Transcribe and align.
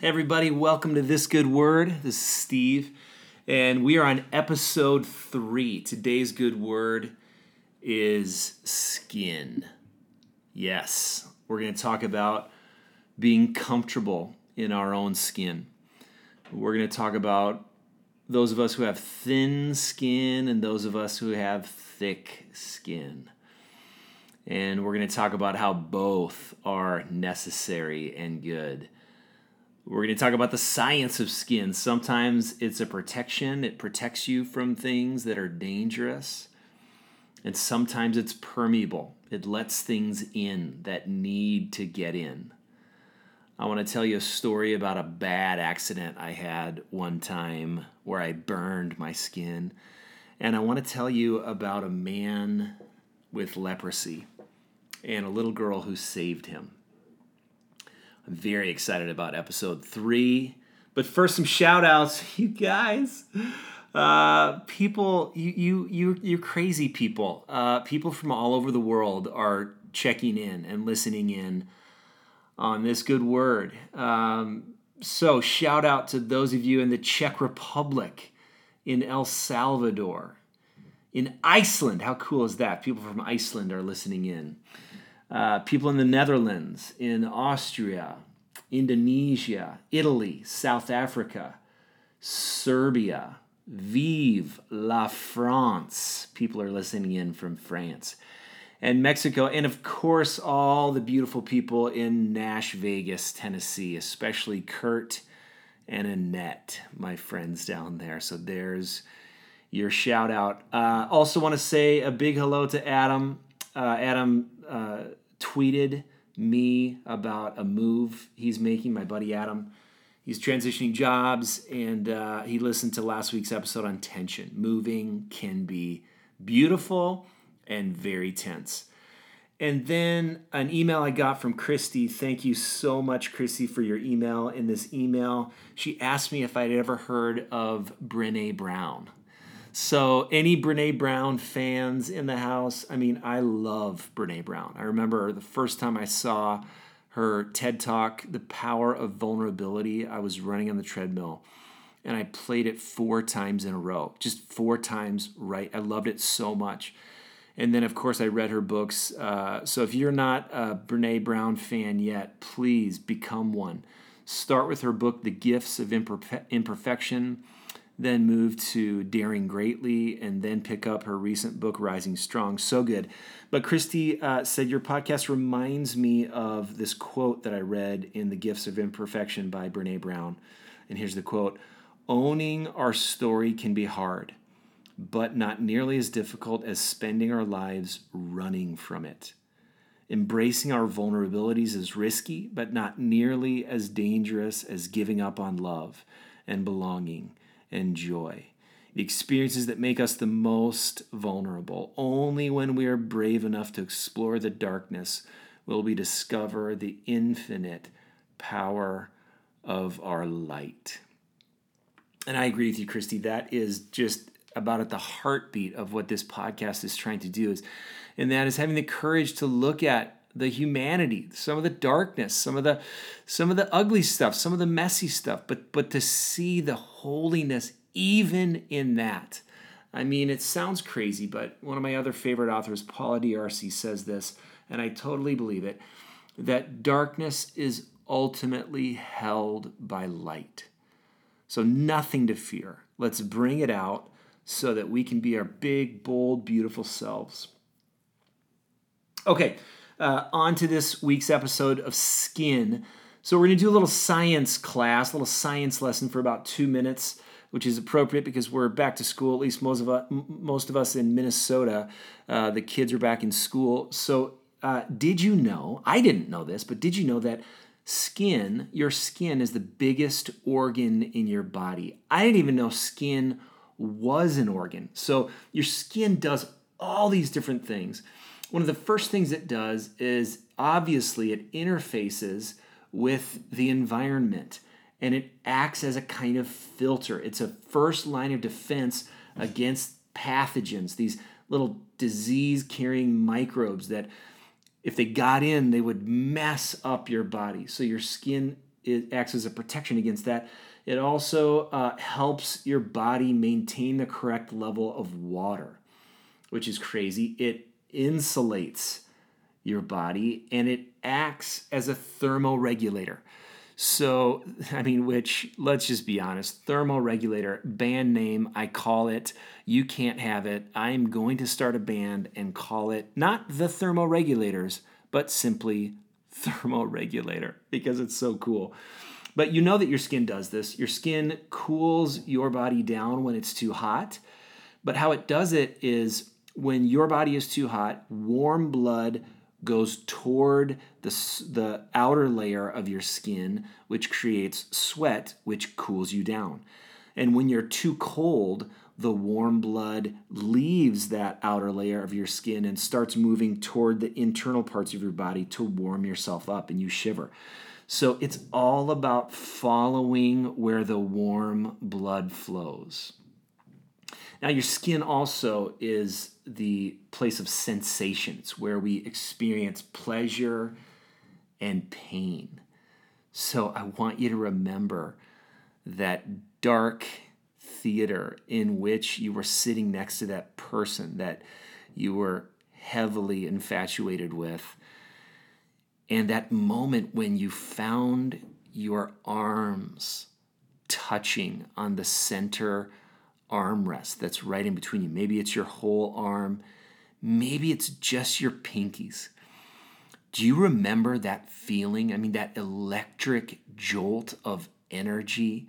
everybody, 0.00 0.48
welcome 0.48 0.94
to 0.94 1.02
This 1.02 1.26
Good 1.26 1.48
Word. 1.48 2.02
This 2.04 2.14
is 2.14 2.20
Steve, 2.20 2.96
and 3.48 3.82
we 3.82 3.98
are 3.98 4.04
on 4.04 4.24
episode 4.32 5.04
three. 5.04 5.80
Today's 5.80 6.30
good 6.30 6.60
word 6.60 7.16
is 7.82 8.60
skin. 8.62 9.64
Yes, 10.54 11.26
we're 11.48 11.58
going 11.58 11.74
to 11.74 11.82
talk 11.82 12.04
about 12.04 12.52
being 13.18 13.52
comfortable 13.52 14.36
in 14.56 14.70
our 14.70 14.94
own 14.94 15.16
skin. 15.16 15.66
We're 16.52 16.76
going 16.76 16.88
to 16.88 16.96
talk 16.96 17.14
about 17.14 17.68
those 18.28 18.52
of 18.52 18.60
us 18.60 18.74
who 18.74 18.84
have 18.84 19.00
thin 19.00 19.74
skin 19.74 20.46
and 20.46 20.62
those 20.62 20.84
of 20.84 20.94
us 20.94 21.18
who 21.18 21.30
have 21.30 21.66
thick 21.66 22.46
skin. 22.52 23.30
And 24.46 24.84
we're 24.84 24.94
going 24.94 25.08
to 25.08 25.14
talk 25.14 25.32
about 25.32 25.56
how 25.56 25.72
both 25.74 26.54
are 26.64 27.04
necessary 27.10 28.16
and 28.16 28.40
good. 28.40 28.88
We're 29.88 30.04
going 30.04 30.14
to 30.14 30.20
talk 30.22 30.34
about 30.34 30.50
the 30.50 30.58
science 30.58 31.18
of 31.18 31.30
skin. 31.30 31.72
Sometimes 31.72 32.56
it's 32.60 32.78
a 32.78 32.84
protection, 32.84 33.64
it 33.64 33.78
protects 33.78 34.28
you 34.28 34.44
from 34.44 34.74
things 34.74 35.24
that 35.24 35.38
are 35.38 35.48
dangerous. 35.48 36.48
And 37.42 37.56
sometimes 37.56 38.18
it's 38.18 38.34
permeable, 38.34 39.14
it 39.30 39.46
lets 39.46 39.80
things 39.80 40.26
in 40.34 40.80
that 40.82 41.08
need 41.08 41.72
to 41.72 41.86
get 41.86 42.14
in. 42.14 42.52
I 43.58 43.64
want 43.64 43.84
to 43.84 43.90
tell 43.90 44.04
you 44.04 44.18
a 44.18 44.20
story 44.20 44.74
about 44.74 44.98
a 44.98 45.02
bad 45.02 45.58
accident 45.58 46.18
I 46.18 46.32
had 46.32 46.82
one 46.90 47.18
time 47.18 47.86
where 48.04 48.20
I 48.20 48.32
burned 48.32 48.98
my 48.98 49.12
skin. 49.12 49.72
And 50.38 50.54
I 50.54 50.58
want 50.58 50.84
to 50.84 50.92
tell 50.92 51.08
you 51.08 51.38
about 51.38 51.82
a 51.82 51.88
man 51.88 52.74
with 53.32 53.56
leprosy 53.56 54.26
and 55.02 55.24
a 55.24 55.30
little 55.30 55.52
girl 55.52 55.80
who 55.80 55.96
saved 55.96 56.44
him. 56.44 56.72
I'm 58.28 58.34
very 58.34 58.68
excited 58.68 59.08
about 59.08 59.34
episode 59.34 59.82
three. 59.82 60.56
But 60.92 61.06
first, 61.06 61.36
some 61.36 61.46
shout 61.46 61.82
outs, 61.82 62.22
you 62.38 62.48
guys. 62.48 63.24
Uh, 63.94 64.58
people, 64.66 65.32
you, 65.34 65.54
you, 65.56 65.88
you, 65.90 66.16
you 66.20 66.38
crazy 66.38 66.90
people. 66.90 67.46
Uh, 67.48 67.80
people 67.80 68.12
from 68.12 68.30
all 68.30 68.54
over 68.54 68.70
the 68.70 68.80
world 68.80 69.28
are 69.32 69.74
checking 69.94 70.36
in 70.36 70.66
and 70.66 70.84
listening 70.84 71.30
in 71.30 71.68
on 72.58 72.82
this 72.82 73.02
good 73.02 73.22
word. 73.22 73.72
Um, 73.94 74.74
so, 75.00 75.40
shout 75.40 75.86
out 75.86 76.08
to 76.08 76.20
those 76.20 76.52
of 76.52 76.62
you 76.62 76.80
in 76.80 76.90
the 76.90 76.98
Czech 76.98 77.40
Republic, 77.40 78.34
in 78.84 79.02
El 79.02 79.24
Salvador, 79.24 80.36
in 81.14 81.38
Iceland. 81.42 82.02
How 82.02 82.16
cool 82.16 82.44
is 82.44 82.58
that? 82.58 82.82
People 82.82 83.02
from 83.02 83.22
Iceland 83.22 83.72
are 83.72 83.82
listening 83.82 84.26
in 84.26 84.56
uh, 85.30 85.60
people 85.60 85.90
in 85.90 85.96
the 85.96 86.04
Netherlands, 86.04 86.94
in 86.98 87.24
Austria, 87.24 88.16
Indonesia, 88.70 89.78
Italy, 89.90 90.42
South 90.44 90.90
Africa, 90.90 91.56
Serbia, 92.20 93.36
Vive 93.66 94.60
la 94.70 95.08
France. 95.08 96.28
People 96.34 96.62
are 96.62 96.70
listening 96.70 97.12
in 97.12 97.34
from 97.34 97.56
France 97.56 98.16
and 98.80 99.02
Mexico, 99.02 99.46
and 99.46 99.66
of 99.66 99.82
course, 99.82 100.38
all 100.38 100.92
the 100.92 101.00
beautiful 101.00 101.42
people 101.42 101.88
in 101.88 102.32
Nash 102.32 102.72
Vegas, 102.72 103.32
Tennessee, 103.32 103.96
especially 103.96 104.60
Kurt 104.60 105.20
and 105.88 106.06
Annette, 106.06 106.80
my 106.96 107.16
friends 107.16 107.66
down 107.66 107.98
there. 107.98 108.20
So 108.20 108.36
there's 108.36 109.02
your 109.70 109.90
shout 109.90 110.30
out. 110.30 110.62
Uh, 110.72 111.08
also, 111.10 111.40
want 111.40 111.54
to 111.54 111.58
say 111.58 112.00
a 112.00 112.10
big 112.10 112.36
hello 112.36 112.66
to 112.66 112.86
Adam. 112.86 113.40
Uh, 113.74 113.96
Adam 113.98 114.50
uh, 114.68 114.98
tweeted 115.40 116.04
me 116.36 116.98
about 117.06 117.58
a 117.58 117.64
move 117.64 118.28
he's 118.36 118.58
making, 118.58 118.92
my 118.92 119.04
buddy 119.04 119.34
Adam. 119.34 119.72
He's 120.24 120.40
transitioning 120.40 120.92
jobs, 120.92 121.64
and 121.70 122.08
uh, 122.08 122.42
he 122.42 122.58
listened 122.58 122.94
to 122.94 123.02
last 123.02 123.32
week's 123.32 123.50
episode 123.50 123.84
on 123.84 123.98
tension. 123.98 124.50
Moving 124.54 125.26
can 125.30 125.64
be 125.64 126.04
beautiful 126.44 127.26
and 127.66 127.96
very 127.96 128.32
tense. 128.32 128.84
And 129.60 129.86
then 129.86 130.44
an 130.52 130.72
email 130.72 131.02
I 131.02 131.10
got 131.10 131.40
from 131.40 131.54
Christy. 131.54 132.06
Thank 132.06 132.44
you 132.44 132.54
so 132.54 133.02
much, 133.02 133.32
Christy, 133.32 133.66
for 133.66 133.82
your 133.82 133.96
email. 133.96 134.48
In 134.48 134.66
this 134.66 134.92
email, 134.92 135.52
she 135.74 136.00
asked 136.00 136.30
me 136.30 136.44
if 136.44 136.56
I'd 136.56 136.70
ever 136.70 136.96
heard 136.96 137.48
of 137.50 137.92
Brene 138.00 138.56
Brown. 138.56 139.10
So, 139.80 140.26
any 140.32 140.60
Brene 140.60 140.98
Brown 140.98 141.38
fans 141.38 142.10
in 142.10 142.26
the 142.26 142.38
house? 142.38 142.84
I 142.90 142.96
mean, 142.96 143.20
I 143.22 143.38
love 143.38 144.10
Brene 144.16 144.44
Brown. 144.44 144.74
I 144.76 144.82
remember 144.82 145.30
the 145.30 145.40
first 145.40 145.78
time 145.78 145.96
I 145.96 146.04
saw 146.04 146.64
her 147.10 147.44
TED 147.44 147.78
Talk, 147.78 148.24
The 148.28 148.40
Power 148.40 148.92
of 148.92 149.12
Vulnerability, 149.12 150.04
I 150.04 150.18
was 150.18 150.40
running 150.40 150.68
on 150.68 150.78
the 150.78 150.82
treadmill 150.82 151.44
and 152.04 152.16
I 152.16 152.24
played 152.24 152.66
it 152.66 152.80
four 152.80 153.22
times 153.22 153.64
in 153.64 153.72
a 153.72 153.78
row, 153.78 154.14
just 154.18 154.52
four 154.52 154.78
times 154.78 155.30
right. 155.36 155.70
I 155.72 155.78
loved 155.78 156.08
it 156.08 156.20
so 156.20 156.56
much. 156.56 156.92
And 157.56 157.72
then, 157.72 157.84
of 157.84 157.94
course, 157.94 158.20
I 158.20 158.26
read 158.26 158.50
her 158.50 158.60
books. 158.60 159.14
Uh, 159.14 159.64
so, 159.64 159.84
if 159.84 159.94
you're 159.94 160.10
not 160.10 160.50
a 160.52 160.74
Brene 160.74 161.22
Brown 161.22 161.54
fan 161.54 162.00
yet, 162.00 162.40
please 162.40 162.98
become 162.98 163.52
one. 163.52 163.84
Start 164.24 164.66
with 164.66 164.80
her 164.80 164.92
book, 164.92 165.22
The 165.22 165.30
Gifts 165.30 165.78
of 165.78 165.90
Imperfe- 165.90 166.46
Imperfection 166.50 167.44
then 167.98 168.26
move 168.26 168.56
to 168.56 169.02
Daring 169.02 169.48
Greatly, 169.48 170.20
and 170.20 170.40
then 170.40 170.60
pick 170.60 170.86
up 170.86 171.02
her 171.02 171.18
recent 171.18 171.58
book, 171.58 171.80
Rising 171.80 172.16
Strong. 172.16 172.58
So 172.58 172.84
good. 172.84 173.08
But 173.50 173.64
Christy 173.64 174.22
uh, 174.22 174.44
said, 174.44 174.68
Your 174.68 174.78
podcast 174.78 175.28
reminds 175.28 175.96
me 175.96 176.28
of 176.28 176.78
this 176.78 176.94
quote 176.94 177.42
that 177.42 177.54
I 177.54 177.60
read 177.60 178.08
in 178.14 178.30
The 178.30 178.36
Gifts 178.36 178.68
of 178.68 178.78
Imperfection 178.78 179.50
by 179.50 179.68
Brene 179.68 180.00
Brown. 180.00 180.36
And 180.88 180.96
here's 180.96 181.16
the 181.16 181.22
quote 181.22 181.58
Owning 182.08 182.68
our 182.68 182.92
story 182.92 183.52
can 183.52 183.74
be 183.74 183.86
hard, 183.86 184.32
but 184.96 185.36
not 185.36 185.60
nearly 185.60 185.98
as 185.98 186.08
difficult 186.08 186.64
as 186.64 186.78
spending 186.78 187.32
our 187.32 187.44
lives 187.44 188.00
running 188.12 188.76
from 188.76 189.04
it. 189.04 189.34
Embracing 190.08 190.70
our 190.72 190.86
vulnerabilities 190.86 191.74
is 191.74 191.96
risky, 191.96 192.48
but 192.52 192.72
not 192.72 192.98
nearly 192.98 193.66
as 193.66 193.88
dangerous 193.88 194.62
as 194.62 194.86
giving 194.86 195.20
up 195.20 195.38
on 195.40 195.56
love 195.56 196.04
and 196.46 196.64
belonging 196.64 197.32
and 197.70 197.94
joy. 197.94 198.46
The 198.94 199.02
experiences 199.02 199.66
that 199.66 199.78
make 199.78 200.00
us 200.00 200.14
the 200.14 200.26
most 200.26 201.02
vulnerable. 201.12 201.92
Only 201.96 202.50
when 202.50 202.74
we 202.74 202.86
are 202.86 202.96
brave 202.96 203.44
enough 203.44 203.72
to 203.74 203.82
explore 203.82 204.38
the 204.38 204.50
darkness 204.50 205.22
will 205.66 205.82
we 205.82 205.94
discover 205.94 206.74
the 206.74 206.96
infinite 207.06 207.88
power 208.38 209.10
of 209.62 210.00
our 210.02 210.26
light. 210.26 211.00
And 212.26 212.36
I 212.36 212.46
agree 212.46 212.70
with 212.70 212.78
you, 212.78 212.86
Christy. 212.86 213.18
That 213.18 213.52
is 213.52 213.80
just 213.80 214.30
about 214.56 214.80
at 214.80 214.90
the 214.90 214.98
heartbeat 214.98 215.74
of 215.74 215.92
what 215.92 216.08
this 216.08 216.24
podcast 216.24 216.82
is 216.84 216.96
trying 216.96 217.20
to 217.20 217.28
do 217.28 217.50
is 217.50 217.62
and 218.18 218.32
that 218.32 218.48
is 218.48 218.56
having 218.56 218.74
the 218.74 218.82
courage 218.82 219.34
to 219.34 219.46
look 219.46 219.82
at 219.82 220.17
the 220.38 220.48
humanity, 220.48 221.28
some 221.32 221.56
of 221.56 221.64
the 221.64 221.70
darkness, 221.70 222.34
some 222.34 222.56
of 222.56 222.64
the 222.64 222.80
some 223.26 223.50
of 223.50 223.56
the 223.56 223.72
ugly 223.74 224.02
stuff, 224.02 224.34
some 224.34 224.52
of 224.52 224.58
the 224.58 224.66
messy 224.66 225.08
stuff, 225.08 225.42
but 225.46 225.72
but 225.72 225.90
to 225.90 226.00
see 226.00 226.60
the 226.60 226.76
holiness 226.76 227.72
even 227.94 228.64
in 228.70 228.94
that. 228.96 229.40
I 229.92 230.04
mean, 230.04 230.30
it 230.30 230.42
sounds 230.42 230.82
crazy, 230.82 231.26
but 231.26 231.56
one 231.60 231.76
of 231.76 231.82
my 231.82 231.96
other 231.96 232.12
favorite 232.12 232.52
authors, 232.52 232.82
Paula 232.82 233.20
D'Arcy, 233.20 233.70
says 233.70 234.04
this, 234.04 234.36
and 234.68 234.82
I 234.82 234.90
totally 234.90 235.34
believe 235.34 235.64
it, 235.64 235.80
that 236.36 236.82
darkness 236.82 237.52
is 237.56 237.86
ultimately 238.08 238.94
held 238.94 239.72
by 239.80 240.06
light. 240.06 240.68
So 241.48 241.62
nothing 241.62 242.26
to 242.26 242.34
fear. 242.34 242.84
Let's 242.98 243.20
bring 243.20 243.60
it 243.60 243.70
out 243.70 244.10
so 244.44 244.74
that 244.74 244.90
we 244.90 245.04
can 245.04 245.20
be 245.20 245.36
our 245.36 245.44
big, 245.44 246.02
bold, 246.02 246.44
beautiful 246.44 246.84
selves. 246.84 247.48
Okay, 249.26 249.56
uh, 250.00 250.24
on 250.32 250.54
to 250.56 250.66
this 250.66 251.02
week's 251.02 251.30
episode 251.30 251.80
of 251.80 251.94
Skin. 251.94 252.84
So, 253.22 253.36
we're 253.36 253.48
going 253.48 253.58
to 253.58 253.64
do 253.64 253.68
a 253.68 253.72
little 253.72 253.88
science 253.88 254.56
class, 254.56 255.12
a 255.12 255.16
little 255.16 255.26
science 255.26 255.82
lesson 255.82 256.08
for 256.08 256.20
about 256.20 256.44
two 256.44 256.68
minutes, 256.68 257.20
which 257.50 257.66
is 257.66 257.78
appropriate 257.78 258.24
because 258.24 258.50
we're 258.50 258.68
back 258.68 258.96
to 258.96 259.04
school. 259.04 259.34
At 259.34 259.40
least 259.40 259.60
most 259.60 259.80
of 259.80 259.88
us, 259.88 260.06
most 260.10 260.70
of 260.70 260.76
us 260.76 260.94
in 260.96 261.14
Minnesota, 261.14 261.88
uh, 262.28 262.50
the 262.50 262.62
kids 262.62 262.92
are 262.92 262.98
back 262.98 263.22
in 263.22 263.32
school. 263.32 263.90
So, 263.92 264.34
uh, 264.62 264.82
did 264.96 265.20
you 265.20 265.34
know? 265.34 265.82
I 265.84 266.00
didn't 266.00 266.28
know 266.28 266.44
this, 266.44 266.64
but 266.64 266.80
did 266.80 266.96
you 266.96 267.04
know 267.06 267.20
that 267.20 267.42
skin, 267.84 268.68
your 268.72 268.90
skin, 268.90 269.40
is 269.40 269.52
the 269.52 269.60
biggest 269.60 270.30
organ 270.44 271.02
in 271.02 271.26
your 271.26 271.42
body? 271.42 271.98
I 272.10 272.24
didn't 272.24 272.38
even 272.38 272.56
know 272.56 272.70
skin 272.70 273.40
was 273.76 274.36
an 274.36 274.48
organ. 274.48 274.90
So, 274.94 275.28
your 275.52 275.64
skin 275.64 276.20
does 276.20 276.46
all 276.80 277.08
these 277.08 277.30
different 277.30 277.66
things 277.66 278.02
one 278.50 278.62
of 278.62 278.66
the 278.66 278.74
first 278.74 279.10
things 279.10 279.32
it 279.32 279.46
does 279.46 279.90
is 279.98 280.40
obviously 280.58 281.32
it 281.32 281.52
interfaces 281.52 282.54
with 282.92 283.50
the 283.50 283.68
environment 283.68 284.60
and 285.00 285.14
it 285.14 285.30
acts 285.44 285.84
as 285.84 285.96
a 285.96 286.02
kind 286.02 286.36
of 286.36 286.46
filter. 286.46 287.20
It's 287.20 287.40
a 287.40 287.48
first 287.48 288.06
line 288.06 288.32
of 288.32 288.40
defense 288.40 289.08
against 289.36 289.92
pathogens, 290.14 290.96
these 290.96 291.18
little 291.48 291.80
disease 291.98 292.62
carrying 292.62 293.14
microbes 293.14 293.88
that 293.88 294.08
if 294.82 294.96
they 294.96 295.04
got 295.04 295.42
in, 295.42 295.70
they 295.70 295.80
would 295.80 296.06
mess 296.06 296.80
up 296.82 297.08
your 297.08 297.24
body. 297.24 297.66
So 297.66 297.82
your 297.82 298.00
skin 298.00 298.56
it 298.84 299.12
acts 299.12 299.34
as 299.34 299.44
a 299.44 299.50
protection 299.50 299.98
against 299.98 300.24
that. 300.24 300.48
It 300.86 300.98
also 300.98 301.68
uh, 301.68 301.96
helps 301.98 302.64
your 302.64 302.80
body 302.80 303.32
maintain 303.32 303.98
the 303.98 304.06
correct 304.06 304.52
level 304.52 304.96
of 304.96 305.14
water, 305.22 305.78
which 306.50 306.66
is 306.66 306.78
crazy. 306.78 307.36
It 307.38 307.67
insulates 307.94 309.00
your 309.64 309.80
body 309.80 310.46
and 310.50 310.68
it 310.68 310.80
acts 311.02 311.64
as 311.70 311.88
a 311.88 311.94
thermoregulator. 311.94 313.18
So, 313.76 314.42
I 314.72 314.82
mean, 314.82 315.06
which, 315.06 315.52
let's 315.56 315.86
just 315.86 316.06
be 316.06 316.20
honest, 316.20 316.66
thermoregulator, 316.66 317.60
band 317.64 318.12
name, 318.12 318.50
I 318.54 318.66
call 318.66 319.08
it, 319.08 319.32
you 319.64 319.84
can't 319.84 320.18
have 320.18 320.46
it. 320.46 320.66
I'm 320.74 321.10
going 321.10 321.36
to 321.38 321.46
start 321.46 321.76
a 321.76 321.80
band 321.80 322.30
and 322.34 322.54
call 322.54 322.90
it 322.90 323.10
not 323.14 323.48
the 323.48 323.66
thermoregulators, 323.66 324.80
but 325.10 325.30
simply 325.30 325.94
thermoregulator 326.34 327.54
because 327.70 328.00
it's 328.00 328.16
so 328.16 328.34
cool. 328.36 328.74
But 329.36 329.52
you 329.52 329.62
know 329.62 329.78
that 329.78 329.88
your 329.88 329.98
skin 329.98 330.26
does 330.26 330.48
this. 330.48 330.76
Your 330.80 330.88
skin 330.88 331.38
cools 331.48 332.26
your 332.26 332.50
body 332.50 332.82
down 332.82 333.22
when 333.22 333.36
it's 333.36 333.54
too 333.54 333.72
hot. 333.72 334.18
But 334.82 334.96
how 334.96 335.12
it 335.12 335.28
does 335.28 335.52
it 335.52 335.78
is 335.80 336.30
when 336.58 336.86
your 336.86 337.06
body 337.06 337.36
is 337.36 337.48
too 337.48 337.68
hot, 337.68 338.04
warm 338.10 338.70
blood 338.70 339.24
goes 339.62 339.98
toward 340.06 340.78
the, 341.02 341.10
the 341.50 341.84
outer 341.94 342.28
layer 342.28 342.68
of 342.68 342.88
your 342.88 343.00
skin, 343.00 343.64
which 343.86 344.10
creates 344.10 344.66
sweat, 344.70 345.34
which 345.44 345.76
cools 345.76 346.12
you 346.12 346.24
down. 346.24 346.64
And 347.16 347.34
when 347.34 347.48
you're 347.48 347.62
too 347.62 347.94
cold, 347.96 348.68
the 348.98 349.12
warm 349.12 349.60
blood 349.60 350.14
leaves 350.30 351.08
that 351.10 351.38
outer 351.42 351.70
layer 351.70 352.02
of 352.02 352.12
your 352.12 352.26
skin 352.26 352.64
and 352.64 352.78
starts 352.78 353.14
moving 353.14 353.60
toward 353.60 354.00
the 354.00 354.18
internal 354.18 354.64
parts 354.64 354.92
of 354.94 355.02
your 355.02 355.12
body 355.12 355.44
to 355.44 355.62
warm 355.62 356.04
yourself 356.04 356.48
up 356.48 356.70
and 356.70 356.80
you 356.80 356.88
shiver. 356.88 357.30
So 357.86 358.18
it's 358.20 358.40
all 358.52 358.90
about 358.90 359.32
following 359.32 360.56
where 360.56 360.82
the 360.82 360.98
warm 360.98 361.76
blood 361.80 362.32
flows. 362.32 363.12
Now, 364.42 364.48
your 364.48 364.62
skin 364.62 365.02
also 365.02 365.74
is 365.80 366.30
the 366.56 366.96
place 367.10 367.40
of 367.40 367.48
sensations 367.48 368.58
where 368.58 368.78
we 368.78 368.98
experience 368.98 369.82
pleasure 369.82 370.74
and 371.60 371.90
pain. 371.90 372.60
So 373.32 373.72
I 373.74 373.84
want 373.84 374.18
you 374.18 374.28
to 374.30 374.36
remember 374.36 375.16
that 375.84 376.60
dark 376.60 377.04
theater 377.60 378.36
in 378.48 378.80
which 378.80 379.18
you 379.18 379.32
were 379.32 379.42
sitting 379.42 379.90
next 379.90 380.18
to 380.18 380.26
that 380.26 380.56
person 380.56 381.18
that 381.18 381.42
you 381.94 382.14
were 382.14 382.50
heavily 382.72 383.46
infatuated 383.46 384.32
with. 384.32 384.76
And 386.10 386.28
that 386.30 386.50
moment 386.50 387.14
when 387.14 387.36
you 387.36 387.50
found 387.50 388.40
your 388.72 389.12
arms 389.24 390.26
touching 390.88 391.66
on 391.76 391.96
the 391.96 392.04
center 392.04 392.90
armrest 393.50 394.18
that's 394.18 394.44
right 394.44 394.66
in 394.66 394.74
between 394.74 395.02
you. 395.02 395.08
Maybe 395.08 395.40
it's 395.40 395.54
your 395.54 395.64
whole 395.64 396.14
arm, 396.16 396.60
maybe 397.22 397.72
it's 397.72 397.88
just 397.88 398.40
your 398.40 398.50
pinkies. 398.50 399.28
Do 400.32 400.44
you 400.46 400.56
remember 400.56 401.18
that 401.18 401.50
feeling? 401.50 402.12
I 402.12 402.16
mean, 402.16 402.32
that 402.32 402.56
electric 402.56 403.60
jolt 403.76 404.34
of 404.44 404.68
energy 404.90 405.68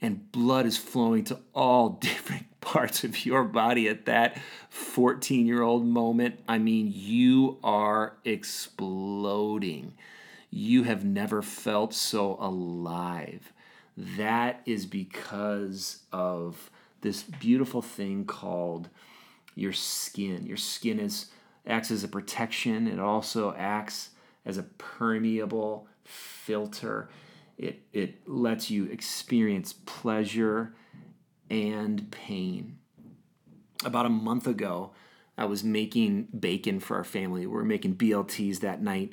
and 0.00 0.30
blood 0.30 0.66
is 0.66 0.76
flowing 0.76 1.24
to 1.24 1.40
all 1.54 1.88
different 2.00 2.46
parts 2.60 3.04
of 3.04 3.24
your 3.24 3.44
body 3.44 3.88
at 3.88 4.04
that 4.06 4.38
14 4.70 5.46
year 5.46 5.62
old 5.62 5.86
moment. 5.86 6.40
I 6.48 6.58
mean, 6.58 6.92
you 6.94 7.58
are 7.62 8.14
exploding. 8.24 9.94
You 10.50 10.84
have 10.84 11.04
never 11.04 11.42
felt 11.42 11.92
so 11.92 12.36
alive. 12.40 13.52
That 13.96 14.62
is 14.64 14.86
because 14.86 16.02
of 16.12 16.70
this 17.00 17.22
beautiful 17.22 17.82
thing 17.82 18.24
called 18.24 18.88
your 19.54 19.72
skin. 19.72 20.46
Your 20.46 20.56
skin 20.56 20.98
is 20.98 21.26
acts 21.66 21.90
as 21.90 22.04
a 22.04 22.08
protection. 22.08 22.86
It 22.86 22.98
also 22.98 23.54
acts 23.56 24.10
as 24.44 24.58
a 24.58 24.62
permeable 24.62 25.88
filter. 26.04 27.08
It, 27.56 27.82
it 27.92 28.28
lets 28.28 28.70
you 28.70 28.84
experience 28.86 29.74
pleasure 29.84 30.74
and 31.50 32.10
pain. 32.10 32.78
About 33.84 34.06
a 34.06 34.10
month 34.10 34.46
ago, 34.46 34.92
I 35.36 35.44
was 35.44 35.62
making 35.62 36.28
bacon 36.38 36.80
for 36.80 36.96
our 36.96 37.04
family. 37.04 37.42
We 37.42 37.54
were 37.54 37.64
making 37.64 37.96
BLTs 37.96 38.60
that 38.60 38.82
night. 38.82 39.12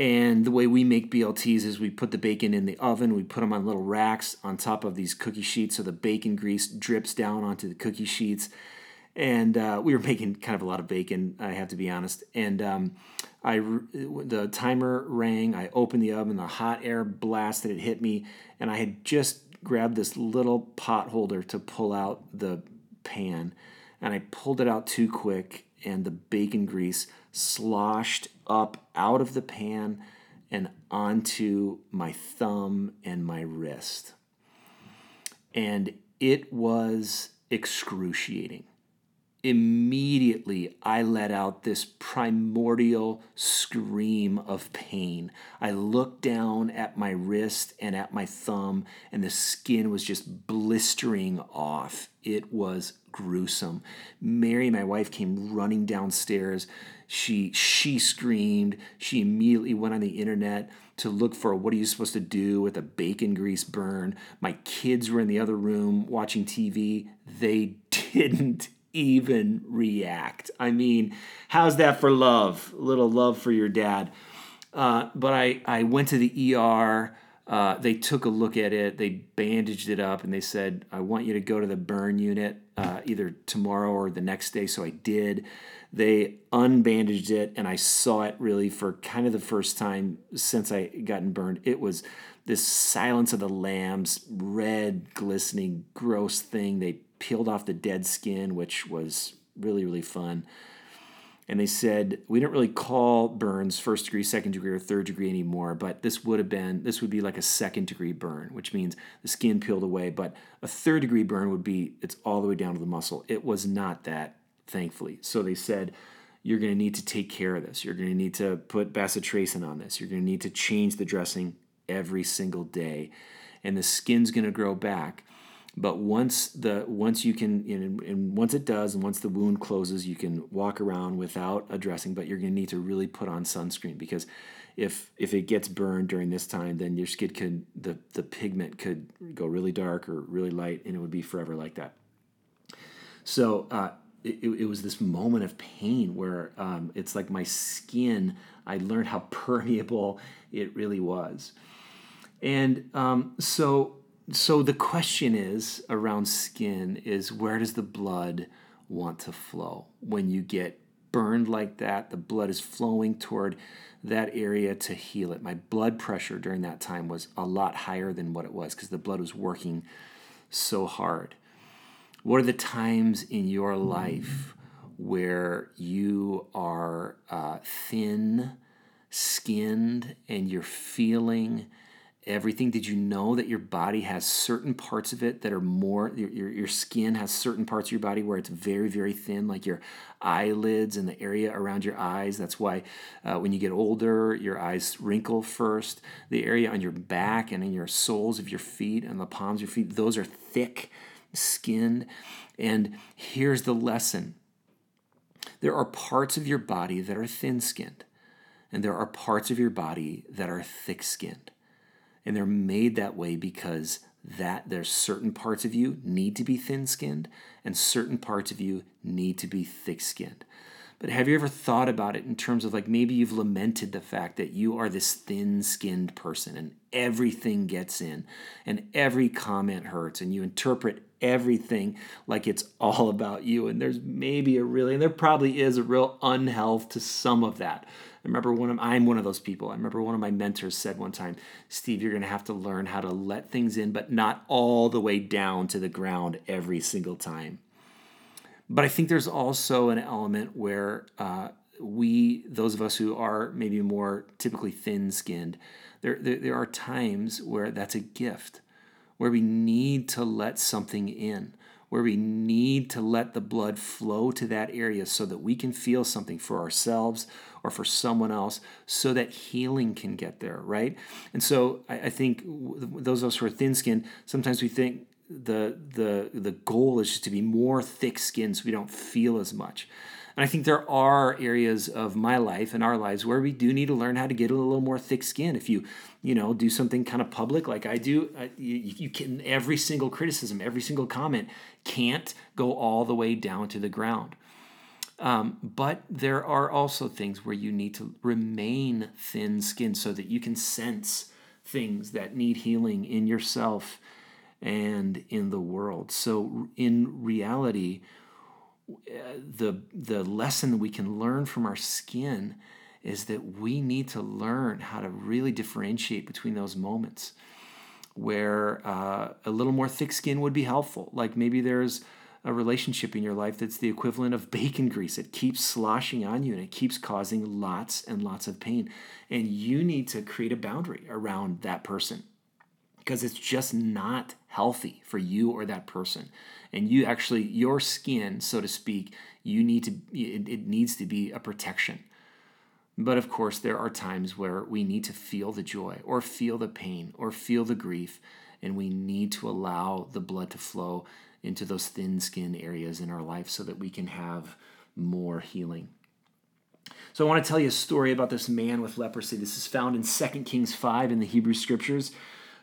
And 0.00 0.46
the 0.46 0.50
way 0.50 0.66
we 0.66 0.82
make 0.82 1.10
BLTs 1.10 1.62
is 1.66 1.78
we 1.78 1.90
put 1.90 2.10
the 2.10 2.16
bacon 2.16 2.54
in 2.54 2.64
the 2.64 2.78
oven, 2.78 3.14
we 3.14 3.22
put 3.22 3.40
them 3.40 3.52
on 3.52 3.66
little 3.66 3.82
racks 3.82 4.34
on 4.42 4.56
top 4.56 4.82
of 4.82 4.94
these 4.94 5.12
cookie 5.12 5.42
sheets 5.42 5.76
so 5.76 5.82
the 5.82 5.92
bacon 5.92 6.36
grease 6.36 6.66
drips 6.66 7.12
down 7.12 7.44
onto 7.44 7.68
the 7.68 7.74
cookie 7.74 8.06
sheets. 8.06 8.48
And 9.14 9.58
uh, 9.58 9.82
we 9.84 9.94
were 9.94 10.02
making 10.02 10.36
kind 10.36 10.54
of 10.56 10.62
a 10.62 10.64
lot 10.64 10.80
of 10.80 10.88
bacon, 10.88 11.36
I 11.38 11.52
have 11.52 11.68
to 11.68 11.76
be 11.76 11.90
honest. 11.90 12.24
And 12.34 12.62
um, 12.62 12.92
I 13.44 13.58
the 13.58 14.48
timer 14.50 15.04
rang. 15.06 15.54
I 15.54 15.68
opened 15.74 16.02
the 16.02 16.12
oven. 16.12 16.36
The 16.36 16.46
hot 16.46 16.80
air 16.82 17.04
blasted. 17.04 17.70
It 17.70 17.80
hit 17.80 18.00
me, 18.00 18.24
and 18.58 18.70
I 18.70 18.76
had 18.76 19.04
just 19.04 19.42
grabbed 19.62 19.96
this 19.96 20.16
little 20.16 20.60
pot 20.60 21.08
holder 21.08 21.42
to 21.42 21.58
pull 21.58 21.92
out 21.92 22.22
the 22.32 22.62
pan, 23.04 23.54
and 24.00 24.12
I 24.12 24.22
pulled 24.30 24.60
it 24.60 24.68
out 24.68 24.86
too 24.86 25.10
quick, 25.10 25.66
and 25.84 26.04
the 26.04 26.10
bacon 26.10 26.66
grease 26.66 27.06
sloshed 27.32 28.28
up 28.46 28.88
out 28.94 29.20
of 29.20 29.34
the 29.34 29.42
pan 29.42 30.02
and 30.50 30.68
onto 30.90 31.78
my 31.90 32.12
thumb 32.12 32.92
and 33.04 33.24
my 33.24 33.40
wrist. 33.40 34.14
And 35.54 35.94
it 36.18 36.52
was 36.52 37.30
excruciating 37.50 38.64
immediately 39.42 40.76
I 40.82 41.02
let 41.02 41.30
out 41.30 41.62
this 41.62 41.84
primordial 41.84 43.22
scream 43.34 44.38
of 44.38 44.72
pain. 44.72 45.32
I 45.60 45.70
looked 45.70 46.22
down 46.22 46.70
at 46.70 46.98
my 46.98 47.10
wrist 47.10 47.74
and 47.80 47.96
at 47.96 48.12
my 48.12 48.26
thumb, 48.26 48.84
and 49.10 49.24
the 49.24 49.30
skin 49.30 49.90
was 49.90 50.04
just 50.04 50.46
blistering 50.46 51.40
off. 51.52 52.08
It 52.22 52.52
was 52.52 52.94
gruesome. 53.12 53.82
Mary, 54.20 54.70
my 54.70 54.84
wife, 54.84 55.10
came 55.10 55.54
running 55.54 55.86
downstairs. 55.86 56.66
She 57.06 57.52
she 57.52 57.98
screamed. 57.98 58.76
She 58.98 59.20
immediately 59.20 59.74
went 59.74 59.94
on 59.94 60.00
the 60.00 60.20
internet 60.20 60.70
to 60.98 61.08
look 61.08 61.34
for 61.34 61.54
what 61.54 61.72
are 61.72 61.78
you 61.78 61.86
supposed 61.86 62.12
to 62.12 62.20
do 62.20 62.60
with 62.60 62.76
a 62.76 62.82
bacon 62.82 63.32
grease 63.32 63.64
burn. 63.64 64.14
My 64.40 64.52
kids 64.64 65.10
were 65.10 65.20
in 65.20 65.28
the 65.28 65.38
other 65.38 65.56
room 65.56 66.06
watching 66.06 66.44
TV. 66.44 67.08
They 67.26 67.76
didn't 67.90 68.68
even 68.92 69.62
react. 69.66 70.50
I 70.58 70.70
mean, 70.70 71.14
how's 71.48 71.76
that 71.76 72.00
for 72.00 72.10
love? 72.10 72.74
A 72.76 72.80
little 72.80 73.10
love 73.10 73.38
for 73.38 73.52
your 73.52 73.68
dad. 73.68 74.10
Uh, 74.72 75.10
but 75.14 75.32
I, 75.32 75.60
I 75.64 75.82
went 75.82 76.08
to 76.08 76.18
the 76.18 76.54
ER. 76.54 77.16
Uh, 77.46 77.76
they 77.78 77.94
took 77.94 78.24
a 78.24 78.28
look 78.28 78.56
at 78.56 78.72
it. 78.72 78.98
They 78.98 79.08
bandaged 79.08 79.88
it 79.88 79.98
up 79.98 80.22
and 80.22 80.32
they 80.32 80.40
said, 80.40 80.84
I 80.92 81.00
want 81.00 81.24
you 81.24 81.32
to 81.32 81.40
go 81.40 81.58
to 81.58 81.66
the 81.66 81.76
burn 81.76 82.18
unit 82.18 82.58
uh, 82.76 83.00
either 83.04 83.30
tomorrow 83.46 83.90
or 83.90 84.10
the 84.10 84.20
next 84.20 84.52
day. 84.52 84.66
So 84.66 84.84
I 84.84 84.90
did. 84.90 85.44
They 85.92 86.36
unbandaged 86.52 87.30
it 87.30 87.52
and 87.56 87.66
I 87.66 87.74
saw 87.74 88.22
it 88.22 88.36
really 88.38 88.70
for 88.70 88.92
kind 88.94 89.26
of 89.26 89.32
the 89.32 89.40
first 89.40 89.76
time 89.76 90.18
since 90.34 90.70
I 90.70 90.86
gotten 90.86 91.32
burned. 91.32 91.60
It 91.64 91.80
was 91.80 92.04
this 92.46 92.66
Silence 92.66 93.32
of 93.32 93.40
the 93.40 93.48
Lambs, 93.48 94.24
red, 94.30 95.14
glistening, 95.14 95.84
gross 95.94 96.40
thing. 96.40 96.78
They 96.78 97.00
peeled 97.20 97.48
off 97.48 97.64
the 97.64 97.72
dead 97.72 98.04
skin, 98.04 98.56
which 98.56 98.88
was 98.88 99.34
really, 99.56 99.84
really 99.84 100.02
fun. 100.02 100.44
And 101.48 101.58
they 101.58 101.66
said, 101.66 102.22
we 102.28 102.38
don't 102.38 102.52
really 102.52 102.68
call 102.68 103.26
burns 103.26 103.80
first 103.80 104.04
degree, 104.04 104.22
second 104.22 104.52
degree, 104.52 104.70
or 104.70 104.78
third 104.78 105.06
degree 105.06 105.28
anymore, 105.28 105.74
but 105.74 106.02
this 106.02 106.24
would 106.24 106.38
have 106.38 106.48
been, 106.48 106.84
this 106.84 107.00
would 107.00 107.10
be 107.10 107.20
like 107.20 107.36
a 107.36 107.42
second 107.42 107.88
degree 107.88 108.12
burn, 108.12 108.50
which 108.52 108.72
means 108.72 108.96
the 109.22 109.28
skin 109.28 109.58
peeled 109.58 109.82
away. 109.82 110.10
But 110.10 110.34
a 110.62 110.68
third 110.68 111.00
degree 111.00 111.24
burn 111.24 111.50
would 111.50 111.64
be, 111.64 111.94
it's 112.02 112.16
all 112.24 112.40
the 112.40 112.46
way 112.46 112.54
down 112.54 112.74
to 112.74 112.80
the 112.80 112.86
muscle. 112.86 113.24
It 113.26 113.44
was 113.44 113.66
not 113.66 114.04
that, 114.04 114.36
thankfully. 114.68 115.18
So 115.22 115.42
they 115.42 115.56
said, 115.56 115.92
you're 116.44 116.60
going 116.60 116.72
to 116.72 116.78
need 116.78 116.94
to 116.94 117.04
take 117.04 117.28
care 117.28 117.56
of 117.56 117.66
this. 117.66 117.84
You're 117.84 117.94
going 117.94 118.10
to 118.10 118.14
need 118.14 118.34
to 118.34 118.56
put 118.56 118.92
bacitracin 118.92 119.66
on 119.66 119.78
this. 119.78 120.00
You're 120.00 120.08
going 120.08 120.22
to 120.22 120.30
need 120.30 120.42
to 120.42 120.50
change 120.50 120.96
the 120.96 121.04
dressing 121.04 121.56
every 121.88 122.22
single 122.22 122.62
day. 122.62 123.10
And 123.64 123.76
the 123.76 123.82
skin's 123.82 124.30
going 124.30 124.44
to 124.44 124.52
grow 124.52 124.76
back 124.76 125.24
but 125.76 125.98
once 125.98 126.48
the 126.48 126.84
once 126.86 127.24
you 127.24 127.32
can 127.32 127.64
and, 127.70 128.02
and 128.02 128.36
once 128.36 128.54
it 128.54 128.64
does 128.64 128.94
and 128.94 129.02
once 129.02 129.20
the 129.20 129.28
wound 129.28 129.60
closes 129.60 130.06
you 130.06 130.16
can 130.16 130.44
walk 130.50 130.80
around 130.80 131.16
without 131.16 131.66
a 131.70 131.78
dressing 131.78 132.14
but 132.14 132.26
you're 132.26 132.38
going 132.38 132.52
to 132.52 132.60
need 132.60 132.68
to 132.68 132.78
really 132.78 133.06
put 133.06 133.28
on 133.28 133.44
sunscreen 133.44 133.96
because 133.96 134.26
if 134.76 135.10
if 135.16 135.32
it 135.34 135.42
gets 135.42 135.68
burned 135.68 136.08
during 136.08 136.30
this 136.30 136.46
time 136.46 136.78
then 136.78 136.96
your 136.96 137.06
skin 137.06 137.30
could 137.30 137.66
the 137.74 137.96
the 138.14 138.22
pigment 138.22 138.78
could 138.78 139.12
go 139.34 139.46
really 139.46 139.72
dark 139.72 140.08
or 140.08 140.20
really 140.22 140.50
light 140.50 140.84
and 140.84 140.96
it 140.96 140.98
would 140.98 141.10
be 141.10 141.22
forever 141.22 141.54
like 141.54 141.74
that. 141.74 141.94
So 143.22 143.66
uh, 143.70 143.90
it, 144.24 144.42
it 144.42 144.68
was 144.68 144.82
this 144.82 145.00
moment 145.00 145.44
of 145.44 145.56
pain 145.56 146.14
where 146.14 146.52
um, 146.58 146.90
it's 146.94 147.14
like 147.14 147.30
my 147.30 147.42
skin 147.42 148.36
i 148.66 148.76
learned 148.76 149.08
how 149.08 149.20
permeable 149.30 150.18
it 150.52 150.74
really 150.74 151.00
was. 151.00 151.52
And 152.42 152.90
um, 152.94 153.34
so, 153.38 153.96
so 154.32 154.62
the 154.62 154.74
question 154.74 155.34
is 155.34 155.84
around 155.88 156.26
skin 156.26 156.96
is 157.04 157.32
where 157.32 157.58
does 157.58 157.74
the 157.74 157.82
blood 157.82 158.46
want 158.88 159.18
to 159.20 159.32
flow 159.32 159.86
when 160.00 160.30
you 160.30 160.42
get 160.42 160.80
burned 161.12 161.48
like 161.48 161.78
that? 161.78 162.10
The 162.10 162.16
blood 162.16 162.50
is 162.50 162.60
flowing 162.60 163.16
toward 163.16 163.56
that 164.02 164.30
area 164.32 164.74
to 164.74 164.94
heal 164.94 165.32
it. 165.32 165.42
My 165.42 165.54
blood 165.54 165.98
pressure 165.98 166.38
during 166.38 166.62
that 166.62 166.80
time 166.80 167.08
was 167.08 167.28
a 167.36 167.44
lot 167.44 167.74
higher 167.74 168.12
than 168.12 168.32
what 168.32 168.44
it 168.44 168.52
was 168.52 168.74
because 168.74 168.88
the 168.88 168.98
blood 168.98 169.20
was 169.20 169.34
working 169.34 169.82
so 170.48 170.86
hard. 170.86 171.34
What 172.22 172.40
are 172.40 172.44
the 172.44 172.52
times 172.52 173.22
in 173.22 173.48
your 173.48 173.76
life 173.76 174.54
where 174.96 175.70
you 175.76 176.46
are 176.54 177.16
uh, 177.30 177.58
thin 177.62 178.52
skinned 179.08 180.16
and 180.28 180.48
you're 180.48 180.62
feeling 180.62 181.66
everything? 182.30 182.70
Did 182.70 182.86
you 182.86 182.96
know 182.96 183.34
that 183.34 183.48
your 183.48 183.58
body 183.58 184.02
has 184.02 184.24
certain 184.24 184.74
parts 184.74 185.12
of 185.12 185.22
it 185.22 185.42
that 185.42 185.52
are 185.52 185.60
more 185.60 186.12
your, 186.14 186.30
your, 186.30 186.48
your 186.48 186.68
skin 186.68 187.16
has 187.16 187.30
certain 187.30 187.66
parts 187.66 187.88
of 187.88 187.92
your 187.92 188.00
body 188.00 188.22
where 188.22 188.38
it's 188.38 188.48
very 188.48 188.88
very 188.88 189.12
thin 189.12 189.48
like 189.48 189.66
your 189.66 189.80
eyelids 190.22 190.96
and 190.96 191.08
the 191.08 191.20
area 191.20 191.52
around 191.52 191.84
your 191.84 191.98
eyes? 191.98 192.38
That's 192.38 192.58
why 192.58 192.84
uh, 193.24 193.38
when 193.38 193.52
you 193.52 193.58
get 193.58 193.72
older 193.72 194.34
your 194.34 194.58
eyes 194.58 195.00
wrinkle 195.00 195.42
first. 195.42 196.00
The 196.30 196.44
area 196.44 196.70
on 196.70 196.80
your 196.80 196.92
back 196.92 197.52
and 197.52 197.62
in 197.62 197.72
your 197.72 197.86
soles 197.86 198.38
of 198.38 198.48
your 198.48 198.58
feet 198.58 199.04
and 199.04 199.20
the 199.20 199.26
palms 199.26 199.60
of 199.60 199.68
your 199.68 199.74
feet 199.74 199.96
those 199.96 200.16
are 200.16 200.24
thick 200.24 200.90
skinned 201.34 202.06
and 202.58 202.96
here's 203.14 203.62
the 203.62 203.74
lesson. 203.74 204.36
There 205.60 205.74
are 205.74 205.84
parts 205.84 206.36
of 206.36 206.46
your 206.46 206.58
body 206.58 207.00
that 207.00 207.16
are 207.16 207.26
thin 207.26 207.60
skinned 207.60 208.04
and 208.72 208.84
there 208.84 208.94
are 208.94 209.06
parts 209.06 209.50
of 209.50 209.58
your 209.58 209.70
body 209.70 210.24
that 210.30 210.48
are 210.48 210.62
thick 210.62 211.02
skinned. 211.02 211.50
And 212.24 212.36
they're 212.36 212.46
made 212.46 212.96
that 212.96 213.16
way 213.16 213.36
because 213.36 214.00
that 214.22 214.68
there's 214.68 214.90
certain 214.90 215.32
parts 215.32 215.64
of 215.64 215.74
you 215.74 215.98
need 216.04 216.36
to 216.36 216.44
be 216.44 216.56
thin 216.56 216.86
skinned 216.86 217.28
and 217.64 217.76
certain 217.76 218.18
parts 218.18 218.50
of 218.50 218.60
you 218.60 218.84
need 219.02 219.38
to 219.38 219.46
be 219.46 219.64
thick 219.64 220.00
skinned. 220.00 220.44
But 221.00 221.08
have 221.08 221.28
you 221.28 221.34
ever 221.34 221.48
thought 221.48 221.88
about 221.88 222.14
it 222.14 222.26
in 222.26 222.36
terms 222.36 222.62
of 222.64 222.74
like 222.74 222.86
maybe 222.86 223.14
you've 223.14 223.32
lamented 223.32 223.92
the 223.92 224.02
fact 224.02 224.36
that 224.36 224.52
you 224.52 224.76
are 224.76 224.90
this 224.90 225.14
thin 225.14 225.62
skinned 225.62 226.14
person 226.14 226.58
and 226.58 226.74
everything 226.92 227.66
gets 227.66 228.02
in 228.02 228.26
and 228.66 228.86
every 228.92 229.30
comment 229.30 229.86
hurts 229.86 230.20
and 230.20 230.34
you 230.34 230.42
interpret 230.42 231.02
everything 231.22 231.96
like 232.26 232.46
it's 232.46 232.64
all 232.78 233.08
about 233.08 233.44
you. 233.44 233.66
And 233.66 233.80
there's 233.80 233.98
maybe 233.98 234.58
a 234.58 234.64
really, 234.64 234.92
and 234.92 235.00
there 235.00 235.08
probably 235.08 235.62
is 235.62 235.78
a 235.78 235.82
real 235.82 236.18
unhealth 236.22 236.90
to 236.90 237.00
some 237.00 237.44
of 237.44 237.56
that. 237.58 237.86
I 237.88 238.28
remember 238.28 238.52
one 238.52 238.68
of 238.68 238.78
I'm 238.78 239.06
one 239.06 239.16
of 239.16 239.24
those 239.24 239.40
people. 239.40 239.70
I 239.70 239.76
remember 239.76 240.02
one 240.02 240.14
of 240.14 240.20
my 240.20 240.30
mentors 240.30 240.76
said 240.76 240.98
one 240.98 241.12
time, 241.12 241.36
Steve, 241.70 242.02
you're 242.02 242.12
going 242.12 242.20
to 242.20 242.28
have 242.28 242.44
to 242.44 242.52
learn 242.52 242.84
how 242.84 243.00
to 243.00 243.08
let 243.08 243.50
things 243.50 243.78
in, 243.78 243.92
but 243.92 244.12
not 244.12 244.44
all 244.48 244.90
the 244.90 245.00
way 245.00 245.18
down 245.18 245.66
to 245.68 245.78
the 245.78 245.88
ground 245.88 246.38
every 246.46 246.80
single 246.80 247.16
time. 247.16 247.58
But 248.72 248.84
I 248.84 248.88
think 248.88 249.08
there's 249.08 249.26
also 249.26 249.90
an 249.90 249.98
element 249.98 250.56
where 250.56 251.06
uh, 251.18 251.48
we, 251.80 252.44
those 252.48 252.72
of 252.72 252.80
us 252.80 252.96
who 252.96 253.16
are 253.16 253.50
maybe 253.50 253.82
more 253.82 254.26
typically 254.38 254.70
thin 254.70 255.10
skinned, 255.10 255.58
there, 256.02 256.16
there, 256.20 256.36
there 256.36 256.54
are 256.54 256.66
times 256.66 257.42
where 257.42 257.72
that's 257.72 257.96
a 257.96 258.00
gift, 258.00 258.60
where 259.16 259.30
we 259.30 259.40
need 259.40 260.08
to 260.10 260.24
let 260.24 260.58
something 260.58 261.08
in 261.08 261.54
where 261.90 262.02
we 262.02 262.16
need 262.16 262.88
to 262.88 263.00
let 263.00 263.34
the 263.34 263.40
blood 263.40 263.78
flow 263.78 264.30
to 264.30 264.46
that 264.46 264.70
area 264.72 265.04
so 265.04 265.26
that 265.26 265.38
we 265.38 265.54
can 265.56 265.72
feel 265.72 266.04
something 266.04 266.38
for 266.38 266.60
ourselves 266.60 267.26
or 267.62 267.70
for 267.70 267.84
someone 267.84 268.30
else 268.30 268.60
so 268.86 269.12
that 269.12 269.30
healing 269.30 269.92
can 269.92 270.14
get 270.14 270.38
there, 270.38 270.60
right? 270.64 270.96
And 271.34 271.42
so 271.42 271.80
I, 271.88 271.94
I 272.02 272.10
think 272.10 272.42
those 272.46 273.22
of 273.22 273.28
us 273.28 273.36
who 273.36 273.46
are 273.46 273.50
thin 273.50 273.74
skinned, 273.74 274.04
sometimes 274.24 274.62
we 274.62 274.68
think 274.68 275.08
the, 275.30 275.76
the, 275.94 276.30
the 276.34 276.50
goal 276.50 277.00
is 277.00 277.08
just 277.08 277.24
to 277.24 277.30
be 277.30 277.40
more 277.40 277.82
thick 277.82 278.18
skinned 278.18 278.56
so 278.56 278.62
we 278.64 278.72
don't 278.72 278.90
feel 278.90 279.38
as 279.38 279.54
much. 279.54 279.88
And 280.36 280.44
I 280.44 280.46
think 280.46 280.64
there 280.64 280.88
are 280.90 281.36
areas 281.40 281.88
of 281.88 282.16
my 282.16 282.36
life 282.36 282.72
and 282.74 282.82
our 282.82 282.96
lives 282.96 283.26
where 283.26 283.40
we 283.40 283.52
do 283.52 283.72
need 283.72 283.86
to 283.86 283.94
learn 283.94 284.16
how 284.16 284.26
to 284.26 284.34
get 284.34 284.50
a 284.50 284.54
little 284.54 284.80
more 284.80 284.98
thick 284.98 285.22
skin. 285.22 285.56
If 285.56 285.68
you, 285.68 285.84
you 286.22 286.34
know, 286.34 286.54
do 286.54 286.70
something 286.70 287.04
kind 287.04 287.20
of 287.20 287.30
public 287.30 287.68
like 287.68 287.84
I 287.86 287.96
do, 287.96 288.30
uh, 288.38 288.46
you, 288.56 288.76
you 288.76 289.10
can 289.10 289.40
every 289.42 289.76
single 289.76 290.08
criticism, 290.08 290.60
every 290.60 290.80
single 290.80 291.06
comment 291.06 291.48
can't 291.84 292.32
go 292.56 292.72
all 292.72 293.04
the 293.04 293.14
way 293.14 293.34
down 293.34 293.68
to 293.68 293.78
the 293.78 293.88
ground. 293.88 294.36
Um, 295.18 295.58
but 295.62 296.02
there 296.08 296.44
are 296.44 296.70
also 296.70 297.06
things 297.06 297.44
where 297.44 297.54
you 297.54 297.70
need 297.70 297.94
to 297.96 298.14
remain 298.22 299.10
thin 299.18 299.60
skinned 299.60 299.98
so 299.98 300.12
that 300.12 300.26
you 300.26 300.40
can 300.40 300.56
sense 300.56 301.30
things 301.64 302.12
that 302.12 302.34
need 302.34 302.58
healing 302.58 303.04
in 303.04 303.26
yourself 303.26 304.00
and 304.62 305.24
in 305.28 305.50
the 305.50 305.60
world. 305.60 306.12
So, 306.12 306.68
in 306.76 307.22
reality, 307.22 308.02
the 309.06 309.82
the 309.92 310.24
lesson 310.24 310.78
we 310.78 310.90
can 310.90 311.18
learn 311.18 311.46
from 311.46 311.66
our 311.66 311.76
skin 311.76 312.56
is 313.02 313.24
that 313.24 313.58
we 313.58 313.80
need 313.80 314.08
to 314.08 314.20
learn 314.20 314.80
how 314.80 315.00
to 315.00 315.08
really 315.08 315.52
differentiate 315.52 316.26
between 316.26 316.54
those 316.54 316.76
moments 316.76 317.32
where 318.14 318.86
uh, 318.86 319.32
a 319.44 319.50
little 319.50 319.72
more 319.72 319.88
thick 319.88 320.12
skin 320.12 320.40
would 320.40 320.52
be 320.52 320.64
helpful. 320.64 321.10
Like 321.12 321.36
maybe 321.36 321.60
there's 321.60 322.02
a 322.44 322.52
relationship 322.52 323.14
in 323.14 323.22
your 323.22 323.34
life 323.34 323.58
that's 323.58 323.78
the 323.78 323.88
equivalent 323.88 324.34
of 324.34 324.50
bacon 324.50 324.88
grease. 324.88 325.16
It 325.16 325.32
keeps 325.32 325.64
sloshing 325.64 326.24
on 326.24 326.42
you 326.42 326.54
and 326.54 326.62
it 326.62 326.70
keeps 326.70 326.98
causing 326.98 327.60
lots 327.60 328.02
and 328.02 328.22
lots 328.22 328.46
of 328.48 328.60
pain. 328.60 328.90
And 329.30 329.46
you 329.46 329.82
need 329.84 330.08
to 330.08 330.22
create 330.22 330.52
a 330.52 330.56
boundary 330.56 331.06
around 331.08 331.62
that 331.62 331.84
person 331.84 332.24
because 333.00 333.24
it's 333.24 333.34
just 333.34 333.74
not 333.74 334.34
healthy 334.46 335.02
for 335.04 335.18
you 335.18 335.50
or 335.50 335.64
that 335.66 335.86
person. 335.86 336.30
And 336.72 336.88
you 336.88 337.04
actually 337.04 337.42
your 337.42 337.80
skin 337.80 338.40
so 338.40 338.60
to 338.60 338.68
speak 338.68 339.12
you 339.42 339.64
need 339.64 339.84
to 339.84 339.92
it, 340.12 340.48
it 340.48 340.66
needs 340.66 340.96
to 340.96 341.06
be 341.06 341.32
a 341.32 341.40
protection. 341.40 342.04
But 342.96 343.18
of 343.18 343.28
course 343.28 343.58
there 343.58 343.78
are 343.78 343.90
times 343.90 344.38
where 344.38 344.62
we 344.62 344.84
need 344.84 345.04
to 345.04 345.12
feel 345.12 345.52
the 345.52 345.62
joy 345.62 345.98
or 346.04 346.20
feel 346.20 346.58
the 346.58 346.68
pain 346.68 347.12
or 347.16 347.32
feel 347.32 347.64
the 347.64 347.74
grief 347.74 348.20
and 348.62 348.76
we 348.76 348.90
need 348.90 349.32
to 349.32 349.48
allow 349.48 350.08
the 350.12 350.20
blood 350.20 350.50
to 350.50 350.58
flow 350.58 351.06
into 351.42 351.64
those 351.64 351.88
thin 351.88 352.20
skin 352.20 352.54
areas 352.54 353.00
in 353.00 353.10
our 353.10 353.22
life 353.22 353.48
so 353.48 353.62
that 353.64 353.78
we 353.78 353.88
can 353.88 354.06
have 354.06 354.56
more 354.94 355.40
healing. 355.40 355.88
So 357.12 357.24
i 357.24 357.28
want 357.28 357.42
to 357.42 357.48
tell 357.48 357.58
you 357.58 357.68
a 357.68 357.72
story 357.72 358.12
about 358.12 358.30
this 358.30 358.48
man 358.48 358.82
with 358.82 358.98
leprosy. 358.98 359.36
This 359.36 359.56
is 359.56 359.66
found 359.66 359.96
in 359.96 360.02
2 360.02 360.42
kings 360.44 360.74
5 360.74 361.10
in 361.10 361.20
the 361.20 361.26
hebrew 361.26 361.54
scriptures 361.54 362.12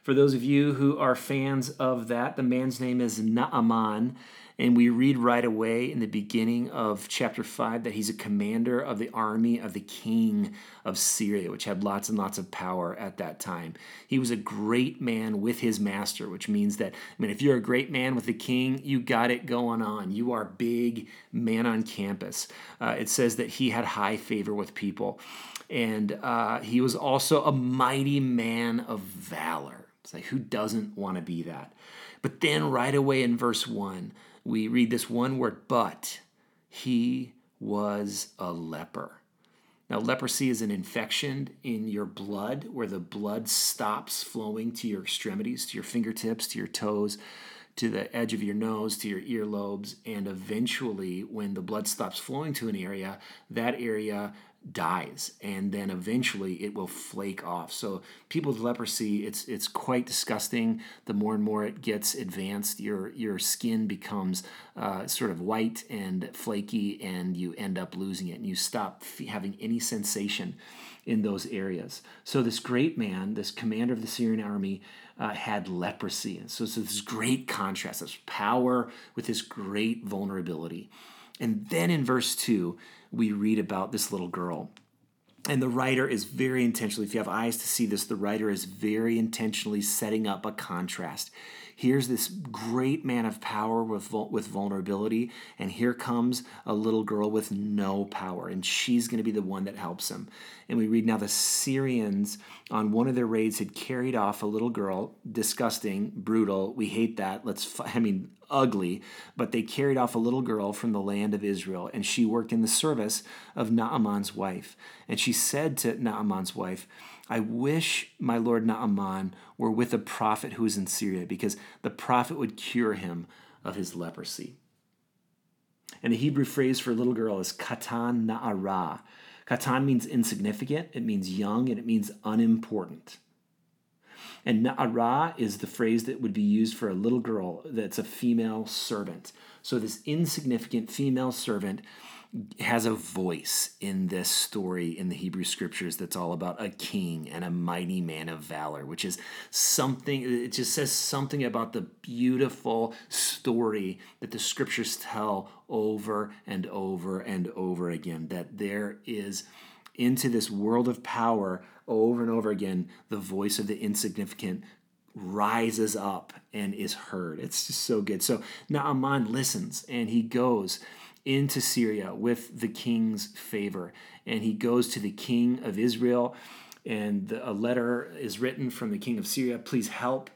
for 0.08 0.14
those 0.14 0.34
of 0.34 0.42
you 0.42 0.76
who 0.76 0.98
are 0.98 1.16
fans 1.16 1.70
of 1.72 2.08
that, 2.08 2.38
the 2.38 2.42
man's 2.42 2.80
name 2.80 3.02
is 3.02 3.20
Naaman. 3.20 4.16
And 4.60 4.76
we 4.76 4.90
read 4.90 5.20
right 5.20 5.46
away 5.46 5.92
in 5.92 6.00
the 6.00 6.08
beginning 6.08 6.72
of 6.72 7.08
chapter 7.08 7.44
5 7.44 7.84
that 7.84 7.94
he's 7.94 8.10
a 8.10 8.14
commander 8.14 8.80
of 8.80 8.98
the 8.98 9.12
army 9.14 9.60
of 9.60 9.74
the 9.74 9.82
king 9.82 10.56
of 10.84 10.98
Syria, 10.98 11.52
which 11.52 11.66
had 11.66 11.84
lots 11.84 12.10
and 12.10 12.18
lots 12.18 12.40
of 12.40 12.50
power 12.50 12.96
at 12.96 13.18
that 13.18 13.40
time. 13.40 13.76
He 14.08 14.18
was 14.18 14.32
a 14.32 14.36
great 14.36 15.00
man 15.00 15.42
with 15.42 15.60
his 15.60 15.80
master, 15.80 16.28
which 16.28 16.50
means 16.50 16.78
that, 16.78 16.94
I 16.94 17.22
mean, 17.22 17.30
if 17.30 17.40
you're 17.40 17.58
a 17.58 17.62
great 17.62 17.92
man 17.92 18.16
with 18.16 18.26
the 18.26 18.34
king, 18.34 18.82
you 18.84 19.00
got 19.00 19.30
it 19.30 19.46
going 19.46 19.84
on. 19.84 20.12
You 20.12 20.32
are 20.32 20.46
big 20.46 21.08
man 21.32 21.68
on 21.68 21.84
campus. 21.84 22.48
Uh, 22.82 22.96
it 22.98 23.10
says 23.10 23.36
that 23.36 23.50
he 23.50 23.70
had 23.70 23.86
high 23.86 24.18
favor 24.18 24.56
with 24.56 24.74
people. 24.74 25.20
And 25.70 26.18
uh, 26.24 26.62
he 26.62 26.82
was 26.82 26.96
also 26.96 27.44
a 27.44 27.52
mighty 27.52 28.20
man 28.20 28.80
of 28.80 29.02
valor. 29.02 29.86
It's 30.04 30.16
like, 30.16 30.26
who 30.26 30.40
doesn't 30.40 30.98
want 30.98 31.18
to 31.18 31.22
be 31.22 31.44
that? 31.44 31.74
But 32.24 32.42
then, 32.42 32.72
right 32.72 32.96
away 32.96 33.22
in 33.22 33.38
verse 33.38 33.68
1, 33.68 34.14
we 34.48 34.70
read 34.70 34.89
this 34.89 35.10
one 35.10 35.38
word, 35.38 35.68
but 35.68 36.22
he 36.70 37.34
was 37.60 38.30
a 38.39 38.50
leper. 38.54 39.20
Now, 39.89 40.00
leprosy 40.00 40.50
is 40.50 40.62
an 40.62 40.72
infection 40.72 41.50
in 41.63 41.89
your 41.89 42.06
blood 42.06 42.68
where 42.72 42.88
the 42.88 43.00
blood 43.00 43.50
stops 43.50 44.24
flowing 44.24 44.72
to 44.74 44.88
your 44.88 45.01
extremities, 45.01 45.66
to 45.66 45.75
your 45.75 45.84
fingertips, 45.84 46.48
to 46.48 46.60
your 46.60 46.68
toes, 46.68 47.18
to 47.75 47.89
the 47.89 48.13
edge 48.16 48.34
of 48.34 48.42
your 48.42 48.56
nose, 48.56 48.98
to 49.00 49.10
your 49.10 49.22
earlobes. 49.22 49.96
And 50.06 50.27
eventually, 50.27 51.25
when 51.25 51.54
the 51.54 51.62
blood 51.62 51.86
stops 51.86 52.18
flowing 52.18 52.54
to 52.54 52.70
an 52.70 52.75
area, 52.77 53.20
that 53.50 53.75
area 53.77 54.34
dies 54.74 55.34
and 55.42 55.72
then 55.72 55.90
eventually 55.90 56.64
it 56.64 56.74
will 56.74 56.88
flake 56.88 57.46
off. 57.46 57.72
So 57.72 58.02
people 58.30 58.52
with 58.52 58.62
leprosy 58.62 59.26
it's 59.26 59.48
it's 59.48 59.68
quite 59.68 60.06
disgusting. 60.06 60.82
The 61.06 61.14
more 61.14 61.36
and 61.36 61.44
more 61.44 61.66
it 61.66 61.82
gets 61.82 62.16
advanced 62.16 62.80
your 62.80 63.10
your 63.10 63.40
skin 63.40 63.88
becomes 63.88 64.44
uh, 64.76 65.08
sort 65.08 65.32
of 65.32 65.42
white 65.42 65.84
and 65.90 66.30
flaky 66.34 67.02
and 67.02 67.36
you 67.36 67.54
end 67.58 67.78
up 67.78 67.96
losing 67.96 68.28
it 68.28 68.36
and 68.36 68.46
you 68.46 68.56
stop 68.56 69.02
f- 69.02 69.28
having 69.28 69.58
any 69.60 69.80
sensation 69.80 70.56
in 71.06 71.22
those 71.22 71.46
areas. 71.48 72.02
So 72.24 72.42
this 72.42 72.60
great 72.60 72.98
man 72.98 73.36
this 73.36 73.52
commander 73.52 73.94
of 73.94 74.02
the 74.02 74.08
syrian 74.08 74.44
army 74.44 74.82
uh, 75.20 75.30
had 75.30 75.68
leprosy 75.68 76.38
and 76.38 76.52
so 76.52 76.64
it's 76.64 76.76
this 76.76 77.02
great 77.02 77.48
contrast 77.48 78.02
this 78.02 78.18
power 78.26 78.90
with 79.16 79.28
this 79.28 79.42
great 79.42 80.04
vulnerability. 80.04 80.90
And 81.40 81.68
then 81.70 81.92
in 81.92 82.04
verse 82.04 82.36
2 82.36 82.78
we 83.12 83.32
read 83.32 83.60
about 83.60 83.92
this 83.92 84.12
little 84.12 84.28
girl. 84.28 84.72
And 85.50 85.62
the 85.62 85.70
writer 85.70 86.08
is 86.08 86.26
very 86.26 86.66
intentionally, 86.66 87.08
if 87.08 87.14
you 87.14 87.20
have 87.20 87.30
eyes 87.30 87.58
to 87.58 87.68
see 87.68 87.86
this, 87.86 88.04
the 88.04 88.18
writer 88.18 88.50
is 88.50 88.66
very 88.66 89.18
intentionally 89.18 89.82
setting 89.82 90.28
up 90.28 90.46
a 90.46 90.52
contrast. 90.52 91.32
Here's 91.74 92.08
this 92.08 92.28
great 92.28 93.06
man 93.06 93.28
of 93.28 93.40
power 93.40 93.84
with, 93.84 94.12
with 94.12 94.48
vulnerability, 94.48 95.32
and 95.60 95.72
here 95.72 95.94
comes 95.94 96.42
a 96.66 96.74
little 96.74 97.04
girl 97.04 97.30
with 97.30 97.52
no 97.52 98.06
power, 98.06 98.50
and 98.50 98.66
she's 98.66 99.08
going 99.08 99.20
to 99.20 99.24
be 99.24 99.32
the 99.32 99.44
one 99.44 99.66
that 99.66 99.76
helps 99.76 100.10
him. 100.10 100.28
And 100.68 100.80
we 100.80 100.88
read 100.88 101.06
now 101.06 101.18
the 101.18 101.28
Syrians 101.28 102.40
on 102.72 102.92
one 102.92 103.08
of 103.08 103.14
their 103.14 103.28
raids 103.28 103.60
had 103.60 103.76
carried 103.76 104.16
off 104.16 104.42
a 104.42 104.48
little 104.48 104.72
girl, 104.72 105.16
disgusting, 105.32 106.12
brutal. 106.16 106.74
We 106.74 106.88
hate 106.88 107.18
that. 107.18 107.46
Let's, 107.46 107.80
I 107.80 108.00
mean, 108.00 108.32
ugly, 108.50 109.01
but 109.36 109.51
they 109.51 109.62
carried 109.62 109.98
off 109.98 110.16
a 110.16 110.20
little 110.20 110.42
girl 110.42 110.74
from 110.74 110.92
the 110.92 111.01
land 111.01 111.34
of 111.34 111.44
Israel, 111.44 111.89
and 111.94 112.06
she 112.06 112.25
worked 112.25 112.51
in 112.51 112.62
the 112.62 112.68
service 112.68 113.24
of 113.56 113.72
Naaman's 113.72 114.36
wife. 114.36 114.75
And 115.08 115.20
she 115.20 115.34
said 115.34 115.77
to 115.77 116.01
Naaman's 116.01 116.56
wife, 116.56 116.88
I 117.30 117.39
wish 117.39 118.12
my 118.20 118.38
lord 118.38 118.66
Naaman 118.66 119.34
were 119.58 119.72
with 119.72 119.94
a 119.94 120.00
prophet 120.00 120.54
who 120.54 120.66
is 120.66 120.77
in 120.77 120.88
Syria, 120.88 121.25
because 121.25 121.58
the 121.82 121.89
prophet 121.89 122.38
would 122.38 122.58
cure 122.58 122.94
him 122.94 123.27
of 123.63 123.75
his 123.75 123.96
leprosy. 123.96 124.56
And 126.01 126.13
the 126.13 126.18
Hebrew 126.18 126.46
phrase 126.46 126.80
for 126.80 126.94
little 126.94 127.13
girl 127.13 127.39
is 127.39 127.51
katan 127.54 128.25
na'ara. 128.25 129.01
Katan 129.48 129.86
means 129.86 130.06
insignificant, 130.06 130.89
it 130.94 131.04
means 131.04 131.38
young, 131.38 131.70
and 131.70 131.80
it 131.80 131.86
means 131.86 132.12
unimportant. 132.24 133.18
And 134.48 134.66
na'ara 134.66 135.34
is 135.38 135.58
the 135.58 135.68
phrase 135.68 136.06
that 136.06 136.22
would 136.22 136.32
be 136.32 136.42
used 136.42 136.77
for 136.77 136.88
a 136.88 136.94
little 136.94 137.20
girl 137.20 137.63
that's 137.66 138.00
a 138.00 138.04
female 138.04 138.66
servant. 138.66 139.34
So 139.62 139.77
this 139.77 140.00
insignificant 140.06 140.89
female 140.89 141.34
servant 141.34 141.82
has 142.62 142.86
a 142.86 142.94
voice 142.94 143.72
in 143.82 144.08
this 144.08 144.30
story 144.30 144.98
in 144.98 145.10
the 145.10 145.18
Hebrew 145.18 145.44
scriptures 145.44 145.98
that's 145.98 146.16
all 146.16 146.32
about 146.32 146.62
a 146.63 146.70
king 146.70 147.30
and 147.30 147.44
a 147.44 147.50
mighty 147.51 148.00
man 148.00 148.30
of 148.30 148.39
valor, 148.39 148.86
which 148.86 149.04
is 149.04 149.18
something, 149.51 150.22
it 150.22 150.54
just 150.54 150.74
says 150.74 150.94
something 150.94 151.44
about 151.44 151.74
the 151.74 151.82
beautiful 151.82 152.94
story 153.10 154.00
that 154.22 154.32
the 154.32 154.39
scriptures 154.39 154.96
tell 154.96 155.51
over 155.68 156.32
and 156.46 156.68
over 156.68 157.20
and 157.20 157.50
over 157.50 157.89
again. 157.89 158.30
That 158.30 158.58
there 158.58 159.00
is 159.06 159.44
into 159.96 160.30
this 160.30 160.50
world 160.50 160.88
of 160.88 161.04
power 161.04 161.63
over 161.88 162.22
and 162.22 162.32
over 162.32 162.50
again, 162.50 162.89
the 163.10 163.17
voice 163.17 163.60
of 163.60 163.67
the 163.67 163.79
insignificant 163.79 164.63
rises 165.15 165.96
up 165.96 166.34
and 166.53 166.74
is 166.74 166.94
heard. 166.94 167.39
It's 167.39 167.67
just 167.67 167.82
so 167.82 168.01
good. 168.01 168.22
So 168.22 168.41
Naaman 168.70 169.32
listens 169.32 169.86
and 169.89 170.10
he 170.10 170.22
goes 170.22 170.79
into 171.27 171.60
Syria 171.60 172.15
with 172.15 172.62
the 172.62 172.70
king's 172.70 173.27
favor. 173.27 173.91
And 174.25 174.44
he 174.44 174.53
goes 174.53 174.88
to 174.89 175.00
the 175.00 175.12
king 175.12 175.60
of 175.63 175.77
Israel, 175.77 176.36
and 176.86 177.38
a 177.44 177.51
letter 177.51 178.13
is 178.17 178.39
written 178.39 178.70
from 178.70 178.91
the 178.91 178.98
king 178.98 179.17
of 179.17 179.27
Syria 179.27 179.58
Please 179.58 179.89
help 179.89 180.29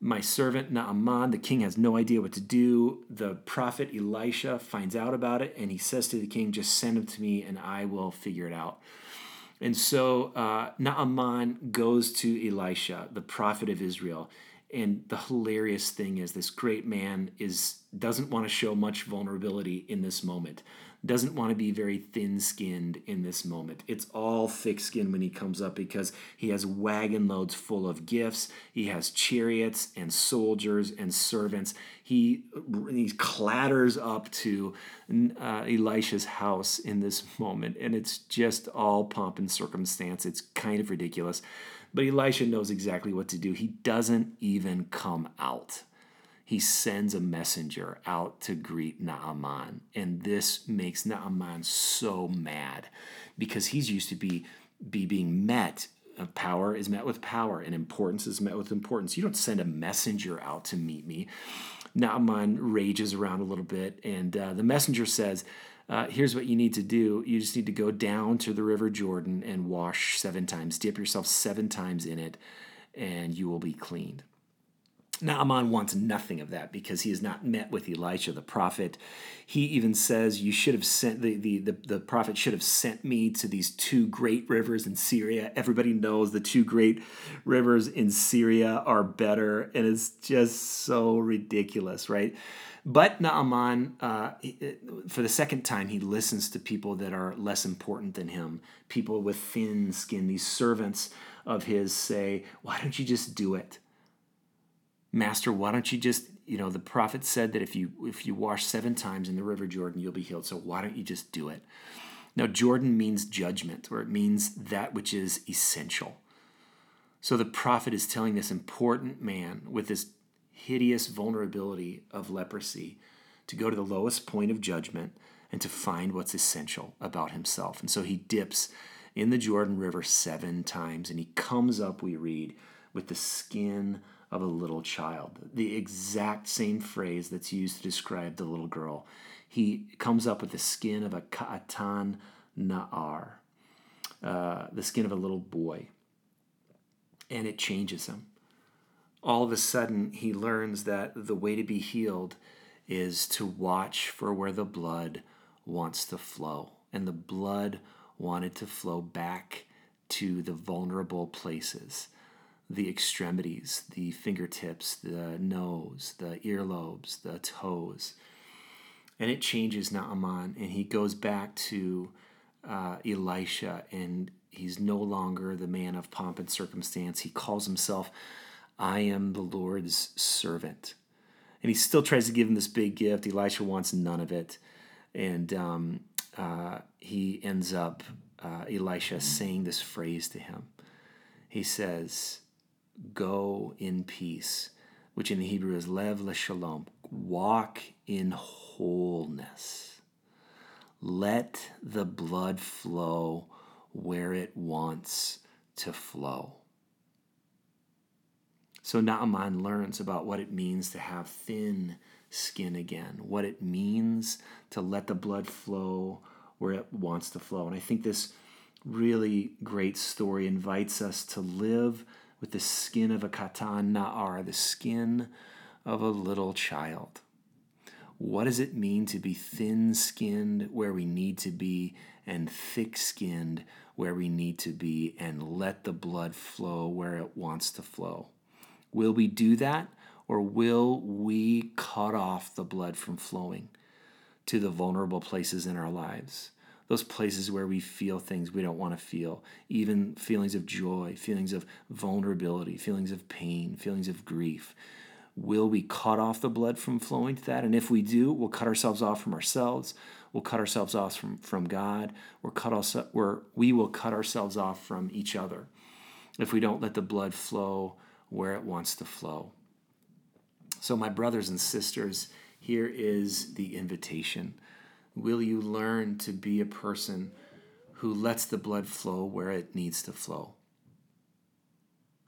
my 0.00 0.20
servant 0.20 0.72
Naaman. 0.72 1.30
The 1.30 1.38
king 1.38 1.60
has 1.60 1.78
no 1.78 1.96
idea 1.96 2.20
what 2.20 2.32
to 2.32 2.40
do. 2.40 3.04
The 3.08 3.36
prophet 3.36 3.90
Elisha 3.96 4.58
finds 4.58 4.96
out 4.96 5.14
about 5.14 5.42
it, 5.42 5.54
and 5.56 5.70
he 5.70 5.78
says 5.78 6.08
to 6.08 6.16
the 6.16 6.26
king, 6.26 6.50
Just 6.50 6.74
send 6.74 6.98
him 6.98 7.06
to 7.06 7.22
me, 7.22 7.44
and 7.44 7.56
I 7.56 7.84
will 7.84 8.10
figure 8.10 8.48
it 8.48 8.52
out. 8.52 8.80
And 9.62 9.76
so 9.76 10.32
uh, 10.34 10.70
Naaman 10.78 11.70
goes 11.70 12.12
to 12.14 12.48
Elisha, 12.48 13.08
the 13.12 13.20
prophet 13.20 13.68
of 13.68 13.80
Israel, 13.80 14.28
and 14.74 15.04
the 15.08 15.16
hilarious 15.16 15.90
thing 15.90 16.18
is 16.18 16.32
this 16.32 16.50
great 16.50 16.86
man 16.86 17.30
is 17.38 17.76
doesn't 17.96 18.30
want 18.30 18.44
to 18.44 18.48
show 18.48 18.74
much 18.74 19.04
vulnerability 19.04 19.84
in 19.88 20.02
this 20.02 20.24
moment 20.24 20.62
doesn't 21.04 21.34
want 21.34 21.50
to 21.50 21.56
be 21.56 21.72
very 21.72 21.98
thin 21.98 22.38
skinned 22.38 23.02
in 23.06 23.22
this 23.22 23.44
moment. 23.44 23.82
It's 23.88 24.06
all 24.14 24.46
thick 24.46 24.78
skin 24.78 25.10
when 25.10 25.20
he 25.20 25.30
comes 25.30 25.60
up 25.60 25.74
because 25.74 26.12
he 26.36 26.50
has 26.50 26.64
wagon 26.64 27.26
loads 27.26 27.54
full 27.54 27.88
of 27.88 28.06
gifts. 28.06 28.48
He 28.72 28.86
has 28.86 29.10
chariots 29.10 29.88
and 29.96 30.12
soldiers 30.12 30.92
and 30.92 31.12
servants. 31.12 31.74
He, 32.04 32.44
he 32.90 33.10
clatters 33.10 33.98
up 33.98 34.30
to 34.30 34.74
uh, 35.40 35.64
Elisha's 35.68 36.24
house 36.24 36.78
in 36.78 37.00
this 37.00 37.24
moment, 37.38 37.76
and 37.80 37.96
it's 37.96 38.18
just 38.18 38.68
all 38.68 39.04
pomp 39.04 39.38
and 39.38 39.50
circumstance. 39.50 40.24
It's 40.24 40.40
kind 40.40 40.80
of 40.80 40.88
ridiculous. 40.88 41.42
But 41.92 42.06
Elisha 42.06 42.46
knows 42.46 42.70
exactly 42.70 43.12
what 43.12 43.28
to 43.28 43.38
do. 43.38 43.52
He 43.52 43.66
doesn't 43.66 44.36
even 44.40 44.86
come 44.90 45.28
out. 45.38 45.82
He 46.52 46.58
sends 46.58 47.14
a 47.14 47.20
messenger 47.20 47.96
out 48.04 48.42
to 48.42 48.54
greet 48.54 49.00
Naaman. 49.00 49.80
And 49.94 50.22
this 50.22 50.68
makes 50.68 51.06
Naaman 51.06 51.62
so 51.62 52.28
mad 52.28 52.88
because 53.38 53.68
he's 53.68 53.90
used 53.90 54.10
to 54.10 54.14
be, 54.14 54.44
be 54.90 55.06
being 55.06 55.46
met. 55.46 55.86
Uh, 56.18 56.26
power 56.34 56.76
is 56.76 56.90
met 56.90 57.06
with 57.06 57.22
power, 57.22 57.62
and 57.62 57.74
importance 57.74 58.26
is 58.26 58.42
met 58.42 58.58
with 58.58 58.70
importance. 58.70 59.16
You 59.16 59.22
don't 59.22 59.34
send 59.34 59.60
a 59.60 59.64
messenger 59.64 60.42
out 60.42 60.66
to 60.66 60.76
meet 60.76 61.06
me. 61.06 61.26
Naaman 61.94 62.58
rages 62.60 63.14
around 63.14 63.40
a 63.40 63.44
little 63.44 63.64
bit, 63.64 63.98
and 64.04 64.36
uh, 64.36 64.52
the 64.52 64.62
messenger 64.62 65.06
says, 65.06 65.46
uh, 65.88 66.08
here's 66.08 66.34
what 66.34 66.44
you 66.44 66.54
need 66.54 66.74
to 66.74 66.82
do. 66.82 67.24
You 67.26 67.40
just 67.40 67.56
need 67.56 67.64
to 67.64 67.72
go 67.72 67.90
down 67.90 68.36
to 68.36 68.52
the 68.52 68.62
river 68.62 68.90
Jordan 68.90 69.42
and 69.42 69.70
wash 69.70 70.18
seven 70.18 70.44
times. 70.44 70.78
Dip 70.78 70.98
yourself 70.98 71.26
seven 71.26 71.70
times 71.70 72.04
in 72.04 72.18
it, 72.18 72.36
and 72.94 73.32
you 73.32 73.48
will 73.48 73.58
be 73.58 73.72
cleaned. 73.72 74.22
Naaman 75.22 75.70
wants 75.70 75.94
nothing 75.94 76.40
of 76.40 76.50
that 76.50 76.72
because 76.72 77.02
he 77.02 77.10
has 77.10 77.22
not 77.22 77.46
met 77.46 77.70
with 77.70 77.88
Elisha 77.88 78.32
the 78.32 78.42
prophet. 78.42 78.98
He 79.46 79.60
even 79.66 79.94
says, 79.94 80.42
You 80.42 80.50
should 80.50 80.74
have 80.74 80.84
sent 80.84 81.22
the, 81.22 81.36
the, 81.36 81.58
the, 81.58 81.72
the, 81.86 82.00
prophet 82.00 82.36
should 82.36 82.52
have 82.52 82.62
sent 82.62 83.04
me 83.04 83.30
to 83.30 83.46
these 83.46 83.70
two 83.70 84.08
great 84.08 84.50
rivers 84.50 84.84
in 84.84 84.96
Syria. 84.96 85.52
Everybody 85.54 85.92
knows 85.92 86.32
the 86.32 86.40
two 86.40 86.64
great 86.64 87.02
rivers 87.44 87.86
in 87.86 88.10
Syria 88.10 88.82
are 88.84 89.04
better, 89.04 89.70
and 89.74 89.86
it's 89.86 90.10
just 90.10 90.60
so 90.60 91.18
ridiculous, 91.18 92.10
right? 92.10 92.34
But 92.84 93.20
Naaman, 93.20 93.96
uh, 94.00 94.32
for 95.06 95.22
the 95.22 95.28
second 95.28 95.62
time, 95.62 95.86
he 95.86 96.00
listens 96.00 96.50
to 96.50 96.58
people 96.58 96.96
that 96.96 97.12
are 97.12 97.36
less 97.36 97.64
important 97.64 98.14
than 98.14 98.26
him, 98.26 98.60
people 98.88 99.22
with 99.22 99.36
thin 99.36 99.92
skin. 99.92 100.26
These 100.26 100.44
servants 100.44 101.10
of 101.46 101.64
his 101.64 101.92
say, 101.94 102.44
Why 102.62 102.80
don't 102.80 102.98
you 102.98 103.04
just 103.04 103.36
do 103.36 103.54
it? 103.54 103.78
Master, 105.12 105.52
why 105.52 105.72
don't 105.72 105.92
you 105.92 105.98
just, 105.98 106.28
you 106.46 106.56
know, 106.56 106.70
the 106.70 106.78
prophet 106.78 107.24
said 107.24 107.52
that 107.52 107.62
if 107.62 107.76
you 107.76 107.92
if 108.04 108.26
you 108.26 108.34
wash 108.34 108.64
seven 108.64 108.94
times 108.94 109.28
in 109.28 109.36
the 109.36 109.42
river 109.42 109.66
Jordan, 109.66 110.00
you'll 110.00 110.12
be 110.12 110.22
healed. 110.22 110.46
So 110.46 110.56
why 110.56 110.80
don't 110.80 110.96
you 110.96 111.04
just 111.04 111.32
do 111.32 111.48
it? 111.48 111.62
Now, 112.34 112.46
Jordan 112.46 112.96
means 112.96 113.26
judgment, 113.26 113.88
or 113.90 114.00
it 114.00 114.08
means 114.08 114.54
that 114.54 114.94
which 114.94 115.12
is 115.12 115.42
essential. 115.48 116.16
So 117.20 117.36
the 117.36 117.44
prophet 117.44 117.92
is 117.92 118.08
telling 118.08 118.34
this 118.34 118.50
important 118.50 119.20
man 119.22 119.62
with 119.70 119.86
this 119.86 120.06
hideous 120.50 121.08
vulnerability 121.08 122.02
of 122.10 122.30
leprosy 122.30 122.98
to 123.46 123.56
go 123.56 123.68
to 123.68 123.76
the 123.76 123.82
lowest 123.82 124.26
point 124.26 124.50
of 124.50 124.60
judgment 124.60 125.12
and 125.50 125.60
to 125.60 125.68
find 125.68 126.12
what's 126.12 126.34
essential 126.34 126.94
about 127.00 127.32
himself. 127.32 127.80
And 127.80 127.90
so 127.90 128.02
he 128.02 128.16
dips 128.16 128.70
in 129.14 129.30
the 129.30 129.38
Jordan 129.38 129.76
River 129.76 130.02
seven 130.02 130.64
times 130.64 131.10
and 131.10 131.18
he 131.18 131.26
comes 131.34 131.80
up, 131.80 132.02
we 132.02 132.16
read, 132.16 132.54
with 132.92 133.08
the 133.08 133.14
skin 133.14 134.00
of 134.32 134.42
a 134.42 134.46
little 134.46 134.82
child. 134.82 135.38
The 135.54 135.76
exact 135.76 136.48
same 136.48 136.80
phrase 136.80 137.28
that's 137.28 137.52
used 137.52 137.76
to 137.76 137.82
describe 137.84 138.36
the 138.36 138.44
little 138.44 138.66
girl. 138.66 139.06
He 139.46 139.84
comes 139.98 140.26
up 140.26 140.40
with 140.40 140.50
the 140.50 140.58
skin 140.58 141.04
of 141.04 141.14
a 141.14 141.20
ka'atan 141.20 142.16
na'ar, 142.58 143.34
uh, 144.24 144.66
the 144.72 144.82
skin 144.82 145.04
of 145.04 145.12
a 145.12 145.16
little 145.16 145.38
boy. 145.38 145.86
And 147.30 147.46
it 147.46 147.58
changes 147.58 148.06
him 148.06 148.26
all 149.22 149.44
of 149.44 149.52
a 149.52 149.56
sudden 149.56 150.12
he 150.12 150.32
learns 150.32 150.84
that 150.84 151.12
the 151.14 151.34
way 151.34 151.54
to 151.54 151.62
be 151.62 151.78
healed 151.78 152.36
is 152.88 153.26
to 153.28 153.46
watch 153.46 154.10
for 154.10 154.34
where 154.34 154.52
the 154.52 154.64
blood 154.64 155.22
wants 155.64 156.04
to 156.06 156.18
flow. 156.18 156.72
And 156.92 157.06
the 157.06 157.12
blood 157.12 157.78
wanted 158.18 158.54
to 158.56 158.66
flow 158.66 159.00
back 159.00 159.64
to 160.10 160.42
the 160.42 160.52
vulnerable 160.52 161.26
places 161.26 162.08
the 162.74 162.88
extremities, 162.88 163.84
the 163.94 164.10
fingertips, 164.10 164.96
the 164.96 165.38
nose, 165.38 166.14
the 166.18 166.38
earlobes, 166.44 167.20
the 167.22 167.38
toes. 167.38 168.14
And 169.18 169.30
it 169.30 169.40
changes 169.40 169.92
Naaman, 169.92 170.56
and 170.58 170.70
he 170.70 170.84
goes 170.84 171.14
back 171.14 171.54
to 171.56 172.10
uh, 172.68 172.96
Elisha, 173.04 173.84
and 173.92 174.30
he's 174.50 174.80
no 174.80 174.96
longer 174.96 175.54
the 175.54 175.66
man 175.66 175.94
of 175.94 176.10
pomp 176.10 176.38
and 176.38 176.48
circumstance. 176.48 177.20
He 177.20 177.30
calls 177.30 177.66
himself 177.66 178.10
I 178.78 179.00
am 179.00 179.32
the 179.32 179.42
Lord's 179.42 180.10
servant. 180.16 180.94
And 181.62 181.68
he 181.68 181.74
still 181.74 182.02
tries 182.02 182.26
to 182.26 182.32
give 182.32 182.48
him 182.48 182.54
this 182.54 182.68
big 182.68 182.96
gift. 182.96 183.26
Elisha 183.26 183.62
wants 183.62 183.92
none 183.92 184.20
of 184.20 184.32
it. 184.32 184.58
And 185.14 185.52
um, 185.54 186.00
uh, 186.36 186.78
he 186.98 187.40
ends 187.44 187.72
up, 187.72 188.02
uh, 188.42 188.64
Elisha, 188.68 189.20
saying 189.20 189.64
this 189.64 189.80
phrase 189.80 190.28
to 190.30 190.40
him. 190.40 190.64
He 191.48 191.62
says, 191.62 192.40
Go 193.14 193.74
in 193.78 194.04
peace, 194.04 194.70
which 195.14 195.30
in 195.30 195.38
the 195.38 195.46
Hebrew 195.46 195.76
is 195.76 195.88
lev 195.88 196.20
leshalom. 196.20 196.86
Walk 197.10 197.80
in 198.06 198.32
wholeness. 198.32 200.00
Let 201.00 201.70
the 201.82 202.04
blood 202.04 202.60
flow 202.60 203.46
where 203.92 204.32
it 204.32 204.56
wants 204.56 205.40
to 205.76 205.92
flow. 205.92 206.54
So 208.82 209.00
Naaman 209.00 209.62
learns 209.62 210.00
about 210.00 210.26
what 210.26 210.40
it 210.40 210.52
means 210.52 210.90
to 210.90 210.98
have 210.98 211.28
thin 211.28 211.96
skin 212.30 212.74
again, 212.74 213.20
what 213.20 213.44
it 213.44 213.62
means 213.62 214.38
to 214.70 214.80
let 214.80 215.06
the 215.06 215.14
blood 215.14 215.46
flow 215.46 216.20
where 216.58 216.72
it 216.72 216.86
wants 216.92 217.30
to 217.30 217.38
flow. 217.38 217.66
And 217.66 217.76
I 217.76 217.78
think 217.78 218.02
this 218.02 218.32
really 218.84 219.52
great 219.62 219.96
story 219.96 220.46
invites 220.46 221.00
us 221.00 221.24
to 221.26 221.40
live 221.40 222.04
with 222.42 222.50
the 222.50 222.60
skin 222.60 223.12
of 223.12 223.22
a 223.22 223.28
katan 223.28 223.92
na'ar, 223.92 224.44
the 224.44 224.52
skin 224.52 225.28
of 225.86 226.02
a 226.02 226.08
little 226.08 226.52
child. 226.52 227.20
What 228.18 228.44
does 228.44 228.58
it 228.58 228.74
mean 228.74 229.06
to 229.06 229.20
be 229.20 229.32
thin 229.32 229.94
skinned 229.94 230.68
where 230.72 230.92
we 230.92 231.06
need 231.06 231.38
to 231.38 231.52
be 231.52 231.94
and 232.26 232.50
thick 232.50 232.96
skinned 232.96 233.62
where 233.94 234.14
we 234.14 234.28
need 234.28 234.58
to 234.58 234.70
be 234.70 235.14
and 235.20 235.40
let 235.40 235.84
the 235.84 235.92
blood 235.92 236.34
flow 236.34 236.88
where 236.88 237.16
it 237.16 237.36
wants 237.36 237.70
to 237.72 237.82
flow? 237.82 238.28
Will 238.92 239.12
we 239.12 239.28
do 239.28 239.54
that 239.56 239.88
or 240.26 240.40
will 240.40 241.00
we 241.00 241.70
cut 241.76 242.14
off 242.14 242.56
the 242.56 242.64
blood 242.64 242.96
from 242.96 243.16
flowing 243.16 243.68
to 244.46 244.58
the 244.58 244.68
vulnerable 244.68 245.20
places 245.20 245.64
in 245.64 245.76
our 245.76 245.90
lives? 245.90 246.50
Those 246.88 247.02
places 247.02 247.50
where 247.50 247.66
we 247.66 247.80
feel 247.80 248.18
things 248.18 248.52
we 248.52 248.62
don't 248.62 248.78
want 248.78 248.98
to 248.98 249.04
feel, 249.04 249.42
even 249.68 250.14
feelings 250.14 250.54
of 250.54 250.66
joy, 250.66 251.14
feelings 251.16 251.52
of 251.52 251.64
vulnerability, 251.90 252.76
feelings 252.76 253.12
of 253.12 253.28
pain, 253.28 253.76
feelings 253.76 254.08
of 254.08 254.24
grief. 254.24 254.74
Will 255.34 255.68
we 255.68 255.82
cut 255.82 256.18
off 256.18 256.40
the 256.40 256.50
blood 256.50 256.78
from 256.78 256.98
flowing 256.98 257.36
to 257.36 257.44
that? 257.46 257.64
And 257.64 257.74
if 257.74 257.90
we 257.90 258.02
do, 258.02 258.32
we'll 258.32 258.50
cut 258.50 258.68
ourselves 258.68 259.00
off 259.00 259.22
from 259.22 259.32
ourselves. 259.32 259.94
We'll 260.32 260.42
cut 260.42 260.60
ourselves 260.60 260.94
off 260.94 261.16
from, 261.16 261.38
from 261.38 261.64
God. 261.64 262.12
We're 262.42 262.50
cut 262.50 262.72
also, 262.72 263.06
we're, 263.12 263.38
we 263.54 263.72
will 263.72 263.88
cut 263.88 264.12
ourselves 264.12 264.56
off 264.56 264.84
from 264.84 265.08
each 265.12 265.34
other 265.36 265.68
if 266.38 266.52
we 266.52 266.60
don't 266.60 266.82
let 266.82 266.94
the 266.94 267.02
blood 267.02 267.34
flow 267.34 267.96
where 268.28 268.54
it 268.54 268.64
wants 268.64 268.94
to 268.96 269.04
flow. 269.04 269.52
So, 270.80 270.96
my 270.96 271.08
brothers 271.08 271.48
and 271.48 271.60
sisters, 271.60 272.28
here 272.58 272.86
is 272.86 273.54
the 273.54 273.76
invitation. 273.76 274.54
Will 275.14 275.42
you 275.42 275.60
learn 275.60 276.18
to 276.18 276.32
be 276.32 276.60
a 276.60 276.66
person 276.66 277.32
who 277.94 278.14
lets 278.14 278.44
the 278.44 278.58
blood 278.58 278.86
flow 278.86 279.24
where 279.24 279.50
it 279.50 279.74
needs 279.74 280.02
to 280.04 280.12
flow? 280.12 280.54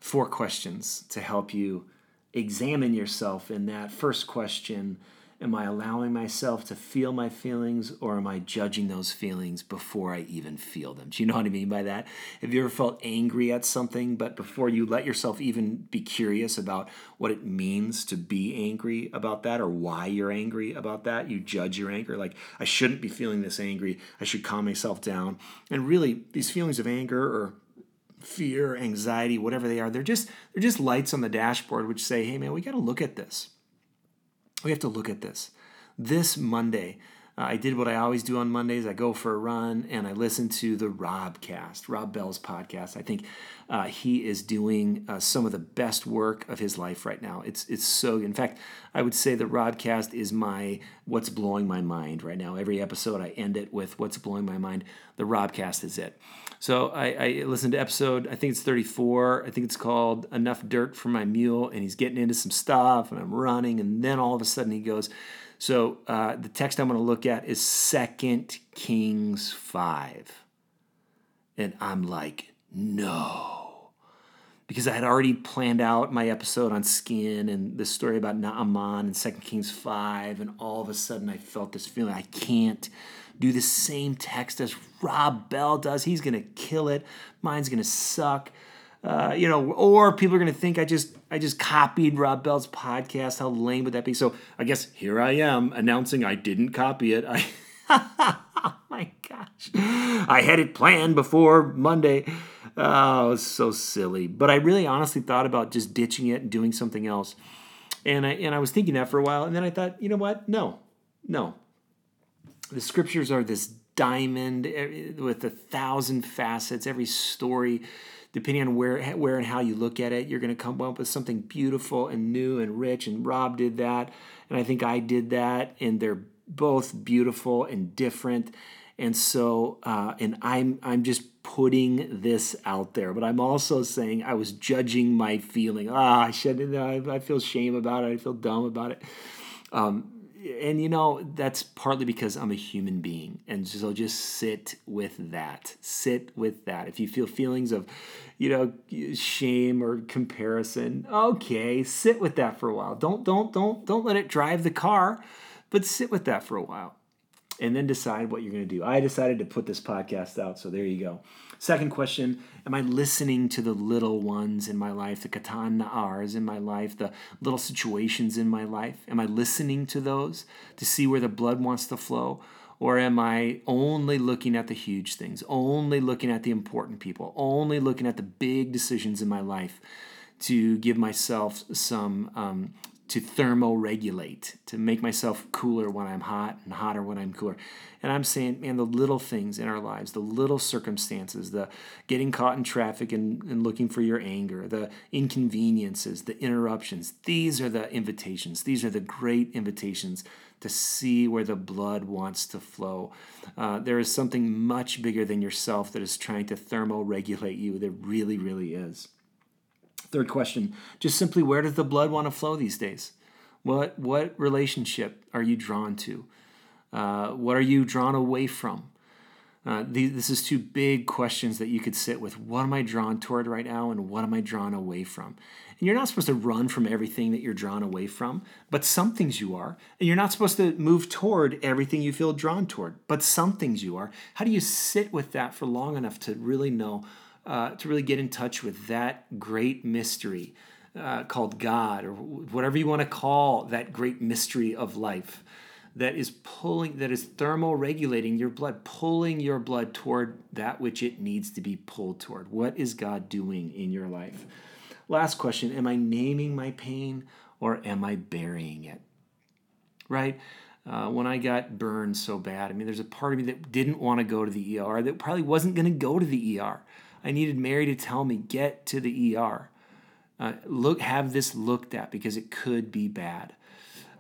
Four 0.00 0.26
questions 0.26 1.04
to 1.08 1.20
help 1.20 1.54
you 1.54 1.86
examine 2.32 2.92
yourself 2.92 3.50
in 3.50 3.66
that. 3.66 3.90
First 3.90 4.26
question 4.26 4.98
Am 5.40 5.54
I 5.54 5.64
allowing 5.64 6.12
myself 6.12 6.64
to 6.66 6.76
feel 6.76 7.12
my 7.12 7.28
feelings 7.28 7.92
or 8.00 8.16
am 8.16 8.26
I 8.26 8.38
judging 8.38 8.88
those 8.88 9.10
feelings 9.10 9.62
before 9.62 10.14
I 10.14 10.20
even 10.20 10.56
feel 10.56 10.94
them? 10.94 11.08
Do 11.10 11.22
you 11.22 11.26
know 11.26 11.34
what 11.34 11.46
I 11.46 11.50
mean 11.50 11.68
by 11.68 11.82
that? 11.82 12.06
Have 12.40 12.54
you 12.54 12.60
ever 12.60 12.70
felt 12.70 13.00
angry 13.02 13.52
at 13.52 13.64
something, 13.64 14.16
but 14.16 14.36
before 14.36 14.68
you 14.68 14.86
let 14.86 15.04
yourself 15.04 15.40
even 15.40 15.88
be 15.90 16.00
curious 16.00 16.56
about 16.56 16.88
what 17.18 17.32
it 17.32 17.44
means 17.44 18.04
to 18.06 18.16
be 18.16 18.54
angry 18.54 19.10
about 19.12 19.42
that 19.42 19.60
or 19.60 19.68
why 19.68 20.06
you're 20.06 20.30
angry 20.30 20.72
about 20.72 21.04
that, 21.04 21.28
you 21.28 21.40
judge 21.40 21.78
your 21.78 21.90
anger? 21.90 22.16
Like, 22.16 22.34
I 22.60 22.64
shouldn't 22.64 23.00
be 23.00 23.08
feeling 23.08 23.42
this 23.42 23.58
angry. 23.58 23.98
I 24.20 24.24
should 24.24 24.44
calm 24.44 24.66
myself 24.66 25.00
down. 25.00 25.38
And 25.68 25.88
really, 25.88 26.22
these 26.32 26.50
feelings 26.50 26.78
of 26.78 26.86
anger 26.86 27.22
or 27.22 27.54
fear, 28.20 28.76
anxiety, 28.76 29.36
whatever 29.36 29.68
they 29.68 29.80
are, 29.80 29.90
they're 29.90 30.02
just 30.02 30.28
they're 30.54 30.62
just 30.62 30.80
lights 30.80 31.12
on 31.12 31.20
the 31.20 31.28
dashboard 31.28 31.86
which 31.86 32.04
say, 32.04 32.24
"Hey 32.24 32.38
man, 32.38 32.52
we 32.52 32.60
got 32.60 32.70
to 32.70 32.78
look 32.78 33.02
at 33.02 33.16
this." 33.16 33.50
We 34.64 34.70
have 34.70 34.80
to 34.80 34.88
look 34.88 35.08
at 35.08 35.20
this. 35.20 35.50
This 35.98 36.36
Monday, 36.36 36.98
uh, 37.36 37.42
I 37.42 37.56
did 37.56 37.76
what 37.76 37.88
I 37.88 37.96
always 37.96 38.22
do 38.22 38.38
on 38.38 38.50
Mondays. 38.50 38.86
I 38.86 38.92
go 38.92 39.12
for 39.12 39.34
a 39.34 39.38
run 39.38 39.86
and 39.90 40.06
I 40.06 40.12
listen 40.12 40.48
to 40.50 40.76
the 40.76 40.86
Robcast, 40.86 41.88
Rob 41.88 42.12
Bell's 42.12 42.38
podcast. 42.38 42.96
I 42.96 43.02
think 43.02 43.24
uh, 43.68 43.84
he 43.84 44.24
is 44.24 44.42
doing 44.42 45.04
uh, 45.08 45.18
some 45.18 45.44
of 45.44 45.52
the 45.52 45.58
best 45.58 46.06
work 46.06 46.48
of 46.48 46.60
his 46.60 46.78
life 46.78 47.04
right 47.04 47.20
now. 47.20 47.42
It's 47.44 47.68
it's 47.68 47.84
so. 47.84 48.18
In 48.18 48.34
fact, 48.34 48.58
I 48.94 49.02
would 49.02 49.14
say 49.14 49.34
the 49.34 49.46
Robcast 49.46 50.14
is 50.14 50.32
my 50.32 50.78
what's 51.06 51.28
blowing 51.28 51.66
my 51.66 51.80
mind 51.80 52.22
right 52.22 52.38
now. 52.38 52.54
Every 52.54 52.80
episode 52.80 53.20
I 53.20 53.28
end 53.30 53.56
it 53.56 53.72
with 53.72 53.98
what's 53.98 54.18
blowing 54.18 54.44
my 54.44 54.58
mind. 54.58 54.84
The 55.16 55.24
Robcast 55.24 55.82
is 55.82 55.98
it. 55.98 56.20
So 56.64 56.88
I, 56.88 57.06
I 57.12 57.28
listened 57.44 57.72
to 57.72 57.78
episode, 57.78 58.26
I 58.26 58.36
think 58.36 58.52
it's 58.52 58.62
34. 58.62 59.44
I 59.46 59.50
think 59.50 59.66
it's 59.66 59.76
called 59.76 60.26
Enough 60.32 60.66
Dirt 60.66 60.96
for 60.96 61.10
My 61.10 61.26
Mule. 61.26 61.68
And 61.68 61.82
he's 61.82 61.94
getting 61.94 62.16
into 62.16 62.32
some 62.32 62.50
stuff 62.50 63.12
and 63.12 63.20
I'm 63.20 63.34
running. 63.34 63.80
And 63.80 64.02
then 64.02 64.18
all 64.18 64.34
of 64.34 64.40
a 64.40 64.46
sudden 64.46 64.72
he 64.72 64.80
goes, 64.80 65.10
So 65.58 65.98
uh, 66.06 66.36
the 66.36 66.48
text 66.48 66.78
I'm 66.78 66.88
going 66.88 66.98
to 66.98 67.04
look 67.04 67.26
at 67.26 67.44
is 67.44 67.60
Second 67.60 68.58
Kings 68.74 69.52
5. 69.52 70.44
And 71.56 71.74
I'm 71.80 72.02
like, 72.02 72.52
No. 72.72 73.90
Because 74.66 74.88
I 74.88 74.92
had 74.92 75.04
already 75.04 75.34
planned 75.34 75.80
out 75.80 76.12
my 76.12 76.28
episode 76.28 76.72
on 76.72 76.82
skin 76.82 77.48
and 77.50 77.76
the 77.76 77.84
story 77.84 78.16
about 78.16 78.36
Naaman 78.36 79.06
and 79.06 79.16
Second 79.16 79.42
Kings 79.42 79.70
5. 79.70 80.40
And 80.40 80.54
all 80.58 80.80
of 80.80 80.88
a 80.88 80.94
sudden 80.94 81.28
I 81.28 81.36
felt 81.36 81.72
this 81.72 81.86
feeling 81.86 82.14
I 82.14 82.22
can't 82.22 82.88
do 83.38 83.52
the 83.52 83.60
same 83.60 84.14
text 84.14 84.60
as 84.60 84.74
Rob 85.02 85.50
Bell 85.50 85.76
does. 85.78 86.04
He's 86.04 86.20
going 86.20 86.34
to 86.34 86.40
kill 86.40 86.88
it. 86.88 87.04
Mine's 87.42 87.68
going 87.68 87.78
to 87.78 87.84
suck. 87.84 88.50
Uh, 89.04 89.34
you 89.36 89.46
know, 89.46 89.72
or 89.72 90.16
people 90.16 90.34
are 90.34 90.38
going 90.38 90.52
to 90.52 90.58
think 90.58 90.78
I 90.78 90.86
just 90.86 91.14
I 91.30 91.38
just 91.38 91.58
copied 91.58 92.18
Rob 92.18 92.42
Bell's 92.42 92.66
podcast. 92.66 93.38
How 93.38 93.48
lame 93.48 93.84
would 93.84 93.92
that 93.92 94.04
be? 94.04 94.14
So 94.14 94.34
I 94.58 94.64
guess 94.64 94.90
here 94.94 95.20
I 95.20 95.32
am 95.32 95.72
announcing 95.74 96.24
I 96.24 96.34
didn't 96.34 96.70
copy 96.70 97.12
it. 97.12 97.26
I 97.28 97.44
oh 97.90 98.76
my 98.88 99.10
gosh, 99.28 99.70
I 99.74 100.40
had 100.42 100.58
it 100.58 100.74
planned 100.74 101.14
before 101.14 101.74
Monday. 101.74 102.24
Oh, 102.78 103.26
it 103.26 103.30
was 103.30 103.46
so 103.46 103.70
silly. 103.70 104.26
But 104.26 104.50
I 104.50 104.54
really 104.54 104.86
honestly 104.86 105.20
thought 105.20 105.44
about 105.44 105.70
just 105.70 105.92
ditching 105.92 106.28
it 106.28 106.42
and 106.42 106.50
doing 106.50 106.72
something 106.72 107.06
else. 107.06 107.36
And 108.06 108.26
I 108.26 108.30
and 108.32 108.54
I 108.54 108.58
was 108.58 108.70
thinking 108.70 108.94
that 108.94 109.10
for 109.10 109.18
a 109.18 109.22
while, 109.22 109.44
and 109.44 109.54
then 109.54 109.64
I 109.64 109.70
thought, 109.70 110.02
you 110.02 110.08
know 110.08 110.16
what? 110.16 110.48
No, 110.48 110.78
no, 111.28 111.56
the 112.72 112.80
scriptures 112.80 113.30
are 113.30 113.44
this 113.44 113.66
diamond 113.96 114.66
eh, 114.66 115.12
with 115.18 115.44
a 115.44 115.50
thousand 115.50 116.22
facets. 116.22 116.86
Every 116.86 117.06
story, 117.06 117.82
depending 118.34 118.62
on 118.62 118.74
where, 118.74 119.00
where 119.12 119.36
and 119.36 119.46
how 119.46 119.60
you 119.60 119.76
look 119.76 120.00
at 120.00 120.12
it, 120.12 120.26
you're 120.26 120.40
going 120.40 120.54
to 120.54 120.60
come 120.60 120.82
up 120.82 120.98
with 120.98 121.06
something 121.08 121.40
beautiful 121.40 122.08
and 122.08 122.32
new 122.32 122.58
and 122.58 122.78
rich. 122.78 123.06
And 123.06 123.24
Rob 123.24 123.56
did 123.56 123.78
that, 123.78 124.12
and 124.50 124.58
I 124.58 124.64
think 124.64 124.82
I 124.82 124.98
did 124.98 125.30
that, 125.30 125.76
and 125.80 126.00
they're 126.00 126.20
both 126.46 127.04
beautiful 127.04 127.64
and 127.64 127.94
different. 127.94 128.54
And 128.98 129.16
so, 129.16 129.78
uh, 129.84 130.14
and 130.18 130.36
I'm 130.42 130.78
I'm 130.82 131.04
just 131.04 131.42
putting 131.42 132.20
this 132.20 132.54
out 132.64 132.94
there, 132.94 133.12
but 133.12 133.24
I'm 133.24 133.40
also 133.40 133.82
saying 133.82 134.22
I 134.24 134.34
was 134.34 134.52
judging 134.52 135.14
my 135.14 135.38
feeling. 135.38 135.88
Ah, 135.88 136.26
I 136.26 136.30
shouldn't. 136.30 136.76
I, 136.76 137.14
I 137.14 137.18
feel 137.20 137.38
shame 137.40 137.74
about 137.74 138.04
it. 138.04 138.08
I 138.08 138.16
feel 138.16 138.34
dumb 138.34 138.64
about 138.64 138.92
it. 138.92 139.02
Um, 139.72 140.12
and 140.44 140.80
you 140.82 140.88
know 140.88 141.26
that's 141.34 141.62
partly 141.62 142.04
because 142.04 142.36
i'm 142.36 142.50
a 142.50 142.56
human 142.56 143.00
being. 143.00 143.40
And 143.48 143.66
so 143.66 143.92
just 143.92 144.20
sit 144.20 144.76
with 144.86 145.30
that. 145.30 145.76
Sit 145.80 146.36
with 146.36 146.64
that. 146.66 146.88
If 146.88 147.00
you 147.00 147.08
feel 147.08 147.26
feelings 147.26 147.72
of 147.72 147.86
you 148.38 148.48
know 148.48 148.72
shame 149.14 149.82
or 149.82 150.00
comparison 150.02 151.06
okay 151.10 151.82
sit 151.82 152.20
with 152.20 152.36
that 152.36 152.58
for 152.58 152.68
a 152.68 152.74
while. 152.74 152.94
Don't 152.94 153.24
don't 153.24 153.52
don't 153.52 153.84
don't 153.86 154.04
let 154.04 154.16
it 154.16 154.28
drive 154.28 154.62
the 154.62 154.70
car 154.70 155.24
but 155.70 155.84
sit 155.84 156.10
with 156.10 156.24
that 156.24 156.44
for 156.44 156.56
a 156.56 156.62
while 156.62 156.96
and 157.60 157.74
then 157.74 157.86
decide 157.86 158.30
what 158.30 158.42
you're 158.42 158.52
going 158.52 158.68
to 158.68 158.74
do. 158.74 158.84
I 158.84 159.00
decided 159.00 159.38
to 159.38 159.44
put 159.44 159.66
this 159.66 159.80
podcast 159.80 160.38
out, 160.38 160.58
so 160.58 160.70
there 160.70 160.84
you 160.84 161.00
go. 161.00 161.20
Second 161.58 161.90
question 161.90 162.42
Am 162.66 162.74
I 162.74 162.80
listening 162.80 163.48
to 163.50 163.62
the 163.62 163.72
little 163.72 164.20
ones 164.20 164.68
in 164.68 164.76
my 164.76 164.90
life, 164.90 165.22
the 165.22 165.28
katan 165.28 165.82
na'ars 165.82 166.34
in 166.34 166.44
my 166.44 166.58
life, 166.58 166.96
the 166.96 167.12
little 167.40 167.58
situations 167.58 168.36
in 168.36 168.48
my 168.48 168.64
life? 168.64 169.04
Am 169.08 169.20
I 169.20 169.26
listening 169.26 169.86
to 169.86 170.00
those 170.00 170.44
to 170.76 170.84
see 170.84 171.06
where 171.06 171.20
the 171.20 171.28
blood 171.28 171.60
wants 171.60 171.86
to 171.86 171.96
flow? 171.96 172.40
Or 172.80 172.98
am 172.98 173.18
I 173.18 173.60
only 173.66 174.18
looking 174.18 174.56
at 174.56 174.66
the 174.66 174.74
huge 174.74 175.14
things, 175.14 175.42
only 175.48 176.00
looking 176.00 176.30
at 176.30 176.42
the 176.42 176.50
important 176.50 177.00
people, 177.00 177.32
only 177.36 177.80
looking 177.80 178.06
at 178.06 178.16
the 178.16 178.22
big 178.22 178.72
decisions 178.72 179.22
in 179.22 179.28
my 179.28 179.40
life 179.40 179.80
to 180.40 180.76
give 180.78 180.98
myself 180.98 181.64
some 181.72 182.30
um, 182.34 182.74
to 183.06 183.20
thermoregulate, 183.20 184.56
to 184.66 184.78
make 184.78 185.02
myself 185.02 185.46
cooler 185.52 185.90
when 185.90 186.06
I'm 186.06 186.22
hot 186.22 186.58
and 186.64 186.72
hotter 186.72 187.02
when 187.02 187.18
I'm 187.18 187.34
cooler. 187.34 187.56
And 188.02 188.10
I'm 188.10 188.24
saying, 188.24 188.60
man, 188.60 188.76
the 188.76 188.86
little 188.86 189.18
things 189.18 189.58
in 189.58 189.68
our 189.68 189.78
lives, 189.78 190.12
the 190.12 190.20
little 190.20 190.58
circumstances, 190.58 191.50
the 191.50 191.68
getting 192.06 192.32
caught 192.32 192.56
in 192.56 192.64
traffic 192.64 193.12
and, 193.12 193.42
and 193.44 193.62
looking 193.62 193.88
for 193.88 194.00
your 194.00 194.20
anger, 194.20 194.66
the 194.66 194.90
inconveniences, 195.12 196.22
the 196.22 196.38
interruptions, 196.42 197.14
these 197.24 197.60
are 197.60 197.68
the 197.68 197.92
invitations. 197.92 198.62
These 198.62 198.84
are 198.84 198.90
the 198.90 199.00
great 199.00 199.50
invitations 199.52 200.24
to 200.60 200.68
see 200.70 201.28
where 201.28 201.44
the 201.44 201.56
blood 201.56 202.04
wants 202.04 202.46
to 202.46 202.58
flow. 202.58 203.12
Uh, 203.56 203.78
there 203.80 203.98
is 203.98 204.10
something 204.10 204.58
much 204.58 205.02
bigger 205.02 205.24
than 205.24 205.42
yourself 205.42 205.92
that 205.92 206.00
is 206.00 206.16
trying 206.16 206.46
to 206.46 206.56
thermoregulate 206.56 207.58
you. 207.58 207.78
There 207.78 207.90
really, 207.90 208.38
really 208.38 208.74
is. 208.74 209.08
Third 210.14 210.28
question, 210.28 210.74
just 211.00 211.18
simply 211.18 211.42
where 211.42 211.60
does 211.60 211.74
the 211.74 211.82
blood 211.82 212.08
want 212.08 212.28
to 212.28 212.30
flow 212.30 212.54
these 212.54 212.78
days? 212.78 213.14
What, 213.64 213.98
what 213.98 214.32
relationship 214.38 215.24
are 215.34 215.42
you 215.42 215.56
drawn 215.56 215.96
to? 215.96 216.24
Uh, 216.92 217.30
what 217.30 217.56
are 217.56 217.60
you 217.60 217.84
drawn 217.84 218.14
away 218.14 218.46
from? 218.46 218.92
Uh, 219.66 219.82
this 219.88 220.30
is 220.30 220.44
two 220.46 220.60
big 220.60 221.06
questions 221.06 221.58
that 221.58 221.66
you 221.66 221.80
could 221.80 221.96
sit 221.96 222.20
with. 222.20 222.38
What 222.38 222.62
am 222.62 222.72
I 222.72 222.82
drawn 222.82 223.18
toward 223.18 223.48
right 223.48 223.66
now, 223.66 223.90
and 223.90 224.08
what 224.08 224.22
am 224.22 224.32
I 224.32 224.40
drawn 224.40 224.72
away 224.72 225.02
from? 225.02 225.34
And 225.80 225.86
you're 225.88 225.96
not 225.96 226.06
supposed 226.06 226.28
to 226.28 226.34
run 226.34 226.68
from 226.68 226.86
everything 226.86 227.32
that 227.32 227.40
you're 227.40 227.52
drawn 227.52 227.82
away 227.82 228.06
from, 228.06 228.42
but 228.70 228.84
some 228.84 229.16
things 229.16 229.40
you 229.40 229.56
are. 229.56 229.76
And 229.98 230.06
you're 230.06 230.14
not 230.14 230.30
supposed 230.30 230.58
to 230.58 230.74
move 230.74 231.08
toward 231.08 231.58
everything 231.60 232.02
you 232.02 232.12
feel 232.12 232.34
drawn 232.34 232.68
toward, 232.68 232.98
but 233.08 233.24
some 233.24 233.54
things 233.54 233.82
you 233.82 233.96
are. 233.96 234.12
How 234.34 234.44
do 234.44 234.52
you 234.52 234.60
sit 234.60 235.12
with 235.12 235.32
that 235.32 235.54
for 235.54 235.66
long 235.66 235.96
enough 235.96 236.20
to 236.20 236.34
really 236.34 236.70
know, 236.70 237.02
uh, 237.46 237.70
to 237.70 237.88
really 237.88 238.02
get 238.02 238.18
in 238.18 238.28
touch 238.28 238.62
with 238.62 238.86
that 238.86 239.38
great 239.38 239.84
mystery 239.84 240.54
uh, 240.98 241.24
called 241.24 241.58
God, 241.58 242.04
or 242.04 242.12
whatever 242.12 242.78
you 242.78 242.86
want 242.86 243.00
to 243.00 243.06
call 243.06 243.64
that 243.64 243.92
great 243.92 244.20
mystery 244.20 244.74
of 244.74 244.96
life? 244.96 245.42
that 245.96 246.16
is 246.16 246.30
pulling 246.30 246.98
that 246.98 247.10
is 247.10 247.24
thermoregulating 247.24 248.38
your 248.38 248.48
blood 248.48 248.84
pulling 248.84 249.40
your 249.40 249.58
blood 249.58 249.94
toward 249.94 250.38
that 250.52 250.80
which 250.80 251.02
it 251.02 251.20
needs 251.20 251.50
to 251.52 251.60
be 251.60 251.76
pulled 251.76 252.20
toward. 252.20 252.50
What 252.50 252.76
is 252.76 252.94
god 252.94 253.28
doing 253.28 253.72
in 253.72 253.92
your 253.92 254.08
life? 254.08 254.44
Last 255.08 255.38
question 255.38 255.72
am 255.72 255.86
i 255.86 255.96
naming 255.96 256.56
my 256.56 256.72
pain 256.72 257.24
or 257.60 257.80
am 257.84 258.04
i 258.04 258.16
burying 258.16 258.84
it? 258.84 259.00
Right? 260.08 260.38
Uh, 260.86 261.08
when 261.08 261.26
i 261.26 261.38
got 261.38 261.78
burned 261.78 262.14
so 262.14 262.38
bad 262.38 262.70
i 262.70 262.74
mean 262.74 262.86
there's 262.86 263.00
a 263.00 263.04
part 263.04 263.32
of 263.32 263.38
me 263.38 263.44
that 263.46 263.72
didn't 263.72 263.98
want 263.98 264.20
to 264.20 264.24
go 264.24 264.44
to 264.44 264.50
the 264.50 264.78
er 264.78 265.00
that 265.00 265.18
probably 265.18 265.40
wasn't 265.40 265.74
going 265.74 265.86
to 265.86 265.90
go 265.90 266.18
to 266.18 266.26
the 266.26 266.60
er 266.60 266.82
i 267.24 267.30
needed 267.30 267.58
mary 267.58 267.86
to 267.86 267.96
tell 267.96 268.24
me 268.24 268.36
get 268.36 268.86
to 268.86 269.00
the 269.00 269.36
er 269.36 269.70
uh, 270.38 270.52
look 270.66 271.00
have 271.00 271.32
this 271.32 271.54
looked 271.54 271.94
at 271.94 272.10
because 272.10 272.36
it 272.36 272.50
could 272.50 272.92
be 272.92 273.08
bad 273.08 273.54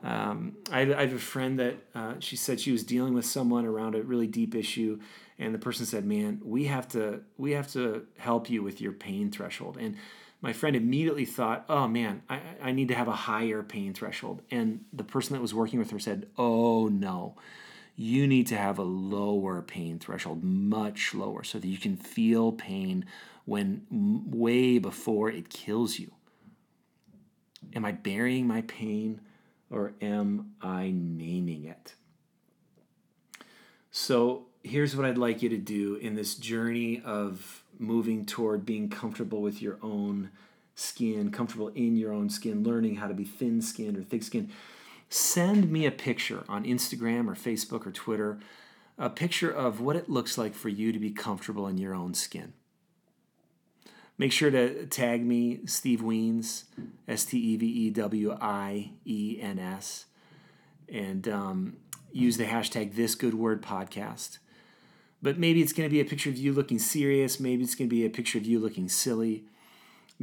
um, 0.04 0.56
I, 0.70 0.82
I, 0.82 1.00
have 1.00 1.14
a 1.14 1.18
friend 1.18 1.58
that 1.58 1.76
uh, 1.94 2.14
she 2.18 2.36
said 2.36 2.60
she 2.60 2.72
was 2.72 2.84
dealing 2.84 3.14
with 3.14 3.24
someone 3.24 3.64
around 3.64 3.94
a 3.94 4.02
really 4.02 4.26
deep 4.26 4.54
issue, 4.54 5.00
and 5.38 5.54
the 5.54 5.58
person 5.58 5.86
said, 5.86 6.04
"Man, 6.04 6.42
we 6.44 6.66
have 6.66 6.86
to 6.88 7.22
we 7.38 7.52
have 7.52 7.72
to 7.72 8.06
help 8.18 8.50
you 8.50 8.62
with 8.62 8.82
your 8.82 8.92
pain 8.92 9.30
threshold." 9.30 9.78
And 9.80 9.96
my 10.42 10.52
friend 10.52 10.76
immediately 10.76 11.24
thought, 11.24 11.64
"Oh 11.70 11.88
man, 11.88 12.22
I, 12.28 12.40
I 12.62 12.72
need 12.72 12.88
to 12.88 12.94
have 12.94 13.08
a 13.08 13.12
higher 13.12 13.62
pain 13.62 13.94
threshold." 13.94 14.42
And 14.50 14.84
the 14.92 15.04
person 15.04 15.32
that 15.32 15.40
was 15.40 15.54
working 15.54 15.78
with 15.78 15.90
her 15.90 15.98
said, 15.98 16.28
"Oh 16.36 16.88
no." 16.88 17.34
You 17.96 18.26
need 18.26 18.46
to 18.48 18.56
have 18.56 18.78
a 18.78 18.82
lower 18.82 19.62
pain 19.62 19.98
threshold, 19.98 20.42
much 20.42 21.14
lower, 21.14 21.44
so 21.44 21.58
that 21.58 21.68
you 21.68 21.78
can 21.78 21.96
feel 21.96 22.52
pain 22.52 23.04
when 23.44 23.86
way 23.90 24.78
before 24.78 25.30
it 25.30 25.48
kills 25.48 25.98
you. 25.98 26.10
Am 27.74 27.84
I 27.84 27.92
burying 27.92 28.46
my 28.46 28.62
pain? 28.62 29.20
or 29.74 29.92
am 30.00 30.52
I 30.62 30.92
naming 30.94 31.64
it? 31.64 31.94
So 33.90 34.46
here's 34.62 34.96
what 34.96 35.04
I'd 35.04 35.18
like 35.18 35.42
you 35.42 35.48
to 35.48 35.58
do 35.58 35.96
in 35.96 36.14
this 36.14 36.34
journey 36.34 37.02
of 37.04 37.64
moving 37.78 38.24
toward 38.24 38.64
being 38.64 38.88
comfortable 38.88 39.42
with 39.42 39.60
your 39.60 39.78
own 39.82 40.30
skin, 40.76 41.30
comfortable 41.30 41.68
in 41.68 41.96
your 41.96 42.12
own 42.12 42.30
skin, 42.30 42.62
learning 42.62 42.96
how 42.96 43.08
to 43.08 43.14
be 43.14 43.24
thin 43.24 43.60
skinned 43.60 43.96
or 43.96 44.02
thick 44.02 44.22
skinned. 44.22 44.50
Send 45.14 45.70
me 45.70 45.86
a 45.86 45.92
picture 45.92 46.42
on 46.48 46.64
Instagram 46.64 47.28
or 47.28 47.36
Facebook 47.36 47.86
or 47.86 47.92
Twitter, 47.92 48.40
a 48.98 49.08
picture 49.08 49.48
of 49.48 49.80
what 49.80 49.94
it 49.94 50.10
looks 50.10 50.36
like 50.36 50.56
for 50.56 50.68
you 50.68 50.90
to 50.90 50.98
be 50.98 51.12
comfortable 51.12 51.68
in 51.68 51.78
your 51.78 51.94
own 51.94 52.14
skin. 52.14 52.52
Make 54.18 54.32
sure 54.32 54.50
to 54.50 54.86
tag 54.86 55.24
me, 55.24 55.60
Steve 55.66 56.00
Wiens, 56.00 56.64
S 57.06 57.26
T 57.26 57.38
E 57.38 57.56
V 57.56 57.64
E 57.64 57.90
W 57.90 58.36
I 58.40 58.90
E 59.04 59.38
N 59.40 59.60
S, 59.60 60.06
and 60.92 61.28
um, 61.28 61.76
use 62.10 62.36
the 62.36 62.46
hashtag 62.46 62.96
This 62.96 63.14
Good 63.14 63.34
Word 63.34 63.62
Podcast. 63.62 64.38
But 65.22 65.38
maybe 65.38 65.62
it's 65.62 65.72
going 65.72 65.88
to 65.88 65.94
be 65.94 66.00
a 66.00 66.04
picture 66.04 66.30
of 66.30 66.36
you 66.36 66.52
looking 66.52 66.80
serious. 66.80 67.38
Maybe 67.38 67.62
it's 67.62 67.76
going 67.76 67.88
to 67.88 67.94
be 67.94 68.04
a 68.04 68.10
picture 68.10 68.38
of 68.38 68.46
you 68.46 68.58
looking 68.58 68.88
silly. 68.88 69.44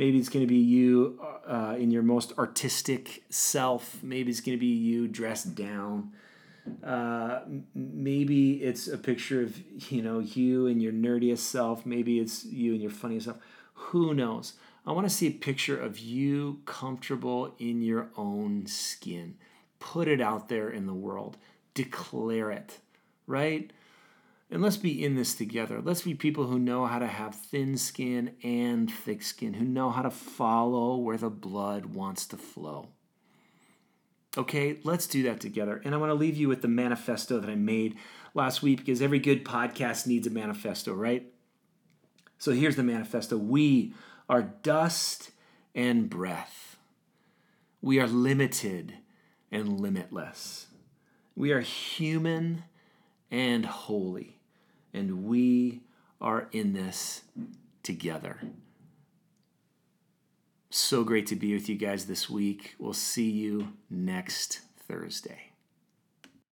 Maybe 0.02 0.18
it's 0.18 0.30
going 0.30 0.46
to 0.46 0.50
be 0.50 0.58
you 0.58 1.20
uh, 1.48 1.76
in 1.78 1.92
your 1.92 2.02
most 2.02 2.34
artistic 2.38 3.24
self. 3.30 4.02
Maybe 4.02 4.32
it's 4.32 4.42
going 4.42 4.58
to 4.58 4.60
be 4.60 4.74
you 4.74 5.08
dressed 5.08 5.54
down. 5.54 6.14
Uh, 6.84 7.42
maybe 7.76 8.64
it's 8.64 8.88
a 8.88 8.98
picture 8.98 9.42
of 9.44 9.62
you 9.92 10.02
know 10.02 10.20
you 10.20 10.66
and 10.66 10.82
your 10.82 10.92
nerdiest 10.92 11.40
self. 11.40 11.86
Maybe 11.86 12.20
it's 12.20 12.46
you 12.46 12.74
and 12.74 12.82
your 12.82 12.92
funniest 12.92 13.26
self 13.26 13.38
who 13.82 14.14
knows? 14.14 14.54
I 14.86 14.92
want 14.92 15.08
to 15.08 15.14
see 15.14 15.28
a 15.28 15.32
picture 15.32 15.80
of 15.80 16.00
you 16.00 16.62
comfortable 16.66 17.54
in 17.60 17.82
your 17.82 18.10
own 18.16 18.66
skin. 18.66 19.36
Put 19.80 20.08
it 20.08 20.22
out 20.22 20.50
there 20.50 20.70
in 20.70 20.88
the 20.88 20.94
world. 20.94 21.38
Declare 21.74 22.52
it, 22.52 22.80
right? 23.28 23.72
And 24.52 24.62
let's 24.62 24.76
be 24.76 25.04
in 25.04 25.16
this 25.16 25.34
together. 25.34 25.80
Let's 25.82 26.02
be 26.02 26.14
people 26.14 26.46
who 26.46 26.60
know 26.60 26.86
how 26.86 27.00
to 27.00 27.08
have 27.08 27.34
thin 27.34 27.78
skin 27.78 28.36
and 28.44 28.92
thick 28.92 29.24
skin, 29.24 29.54
who 29.54 29.64
know 29.64 29.92
how 29.92 30.02
to 30.02 30.12
follow 30.12 30.98
where 30.98 31.16
the 31.16 31.30
blood 31.30 31.86
wants 31.86 32.26
to 32.28 32.38
flow. 32.38 32.90
Okay, 34.38 34.80
let's 34.84 35.08
do 35.08 35.24
that 35.24 35.40
together. 35.40 35.82
And 35.86 35.96
I 35.96 35.98
want 35.98 36.10
to 36.10 36.16
leave 36.16 36.36
you 36.36 36.50
with 36.50 36.62
the 36.62 36.68
manifesto 36.68 37.40
that 37.40 37.50
I 37.50 37.56
made 37.56 37.96
last 38.34 38.62
week 38.62 38.80
because 38.80 39.02
every 39.02 39.20
good 39.20 39.46
podcast 39.46 40.06
needs 40.06 40.28
a 40.28 40.30
manifesto, 40.30 40.94
right? 40.94 41.32
So 42.38 42.52
here's 42.52 42.76
the 42.76 42.84
manifesto 42.84 43.38
We 43.38 43.94
are 44.28 44.42
dust 44.42 45.32
and 45.74 46.10
breath. 46.10 46.78
We 47.82 48.02
are 48.02 48.08
limited 48.08 48.96
and 49.50 49.80
limitless. 49.80 50.68
We 51.38 51.52
are 51.52 51.62
human 51.62 52.66
and 53.30 53.66
holy. 53.66 54.41
And 54.94 55.26
we 55.26 55.82
are 56.20 56.48
in 56.52 56.74
this 56.74 57.22
together. 57.84 58.40
So 60.70 61.04
great 61.04 61.28
to 61.28 61.36
be 61.36 61.54
with 61.54 61.68
you 61.68 61.76
guys 61.76 62.06
this 62.06 62.30
week. 62.30 62.76
We'll 62.80 62.94
see 62.94 63.30
you 63.30 63.74
next 63.90 64.62
Thursday. 64.88 65.51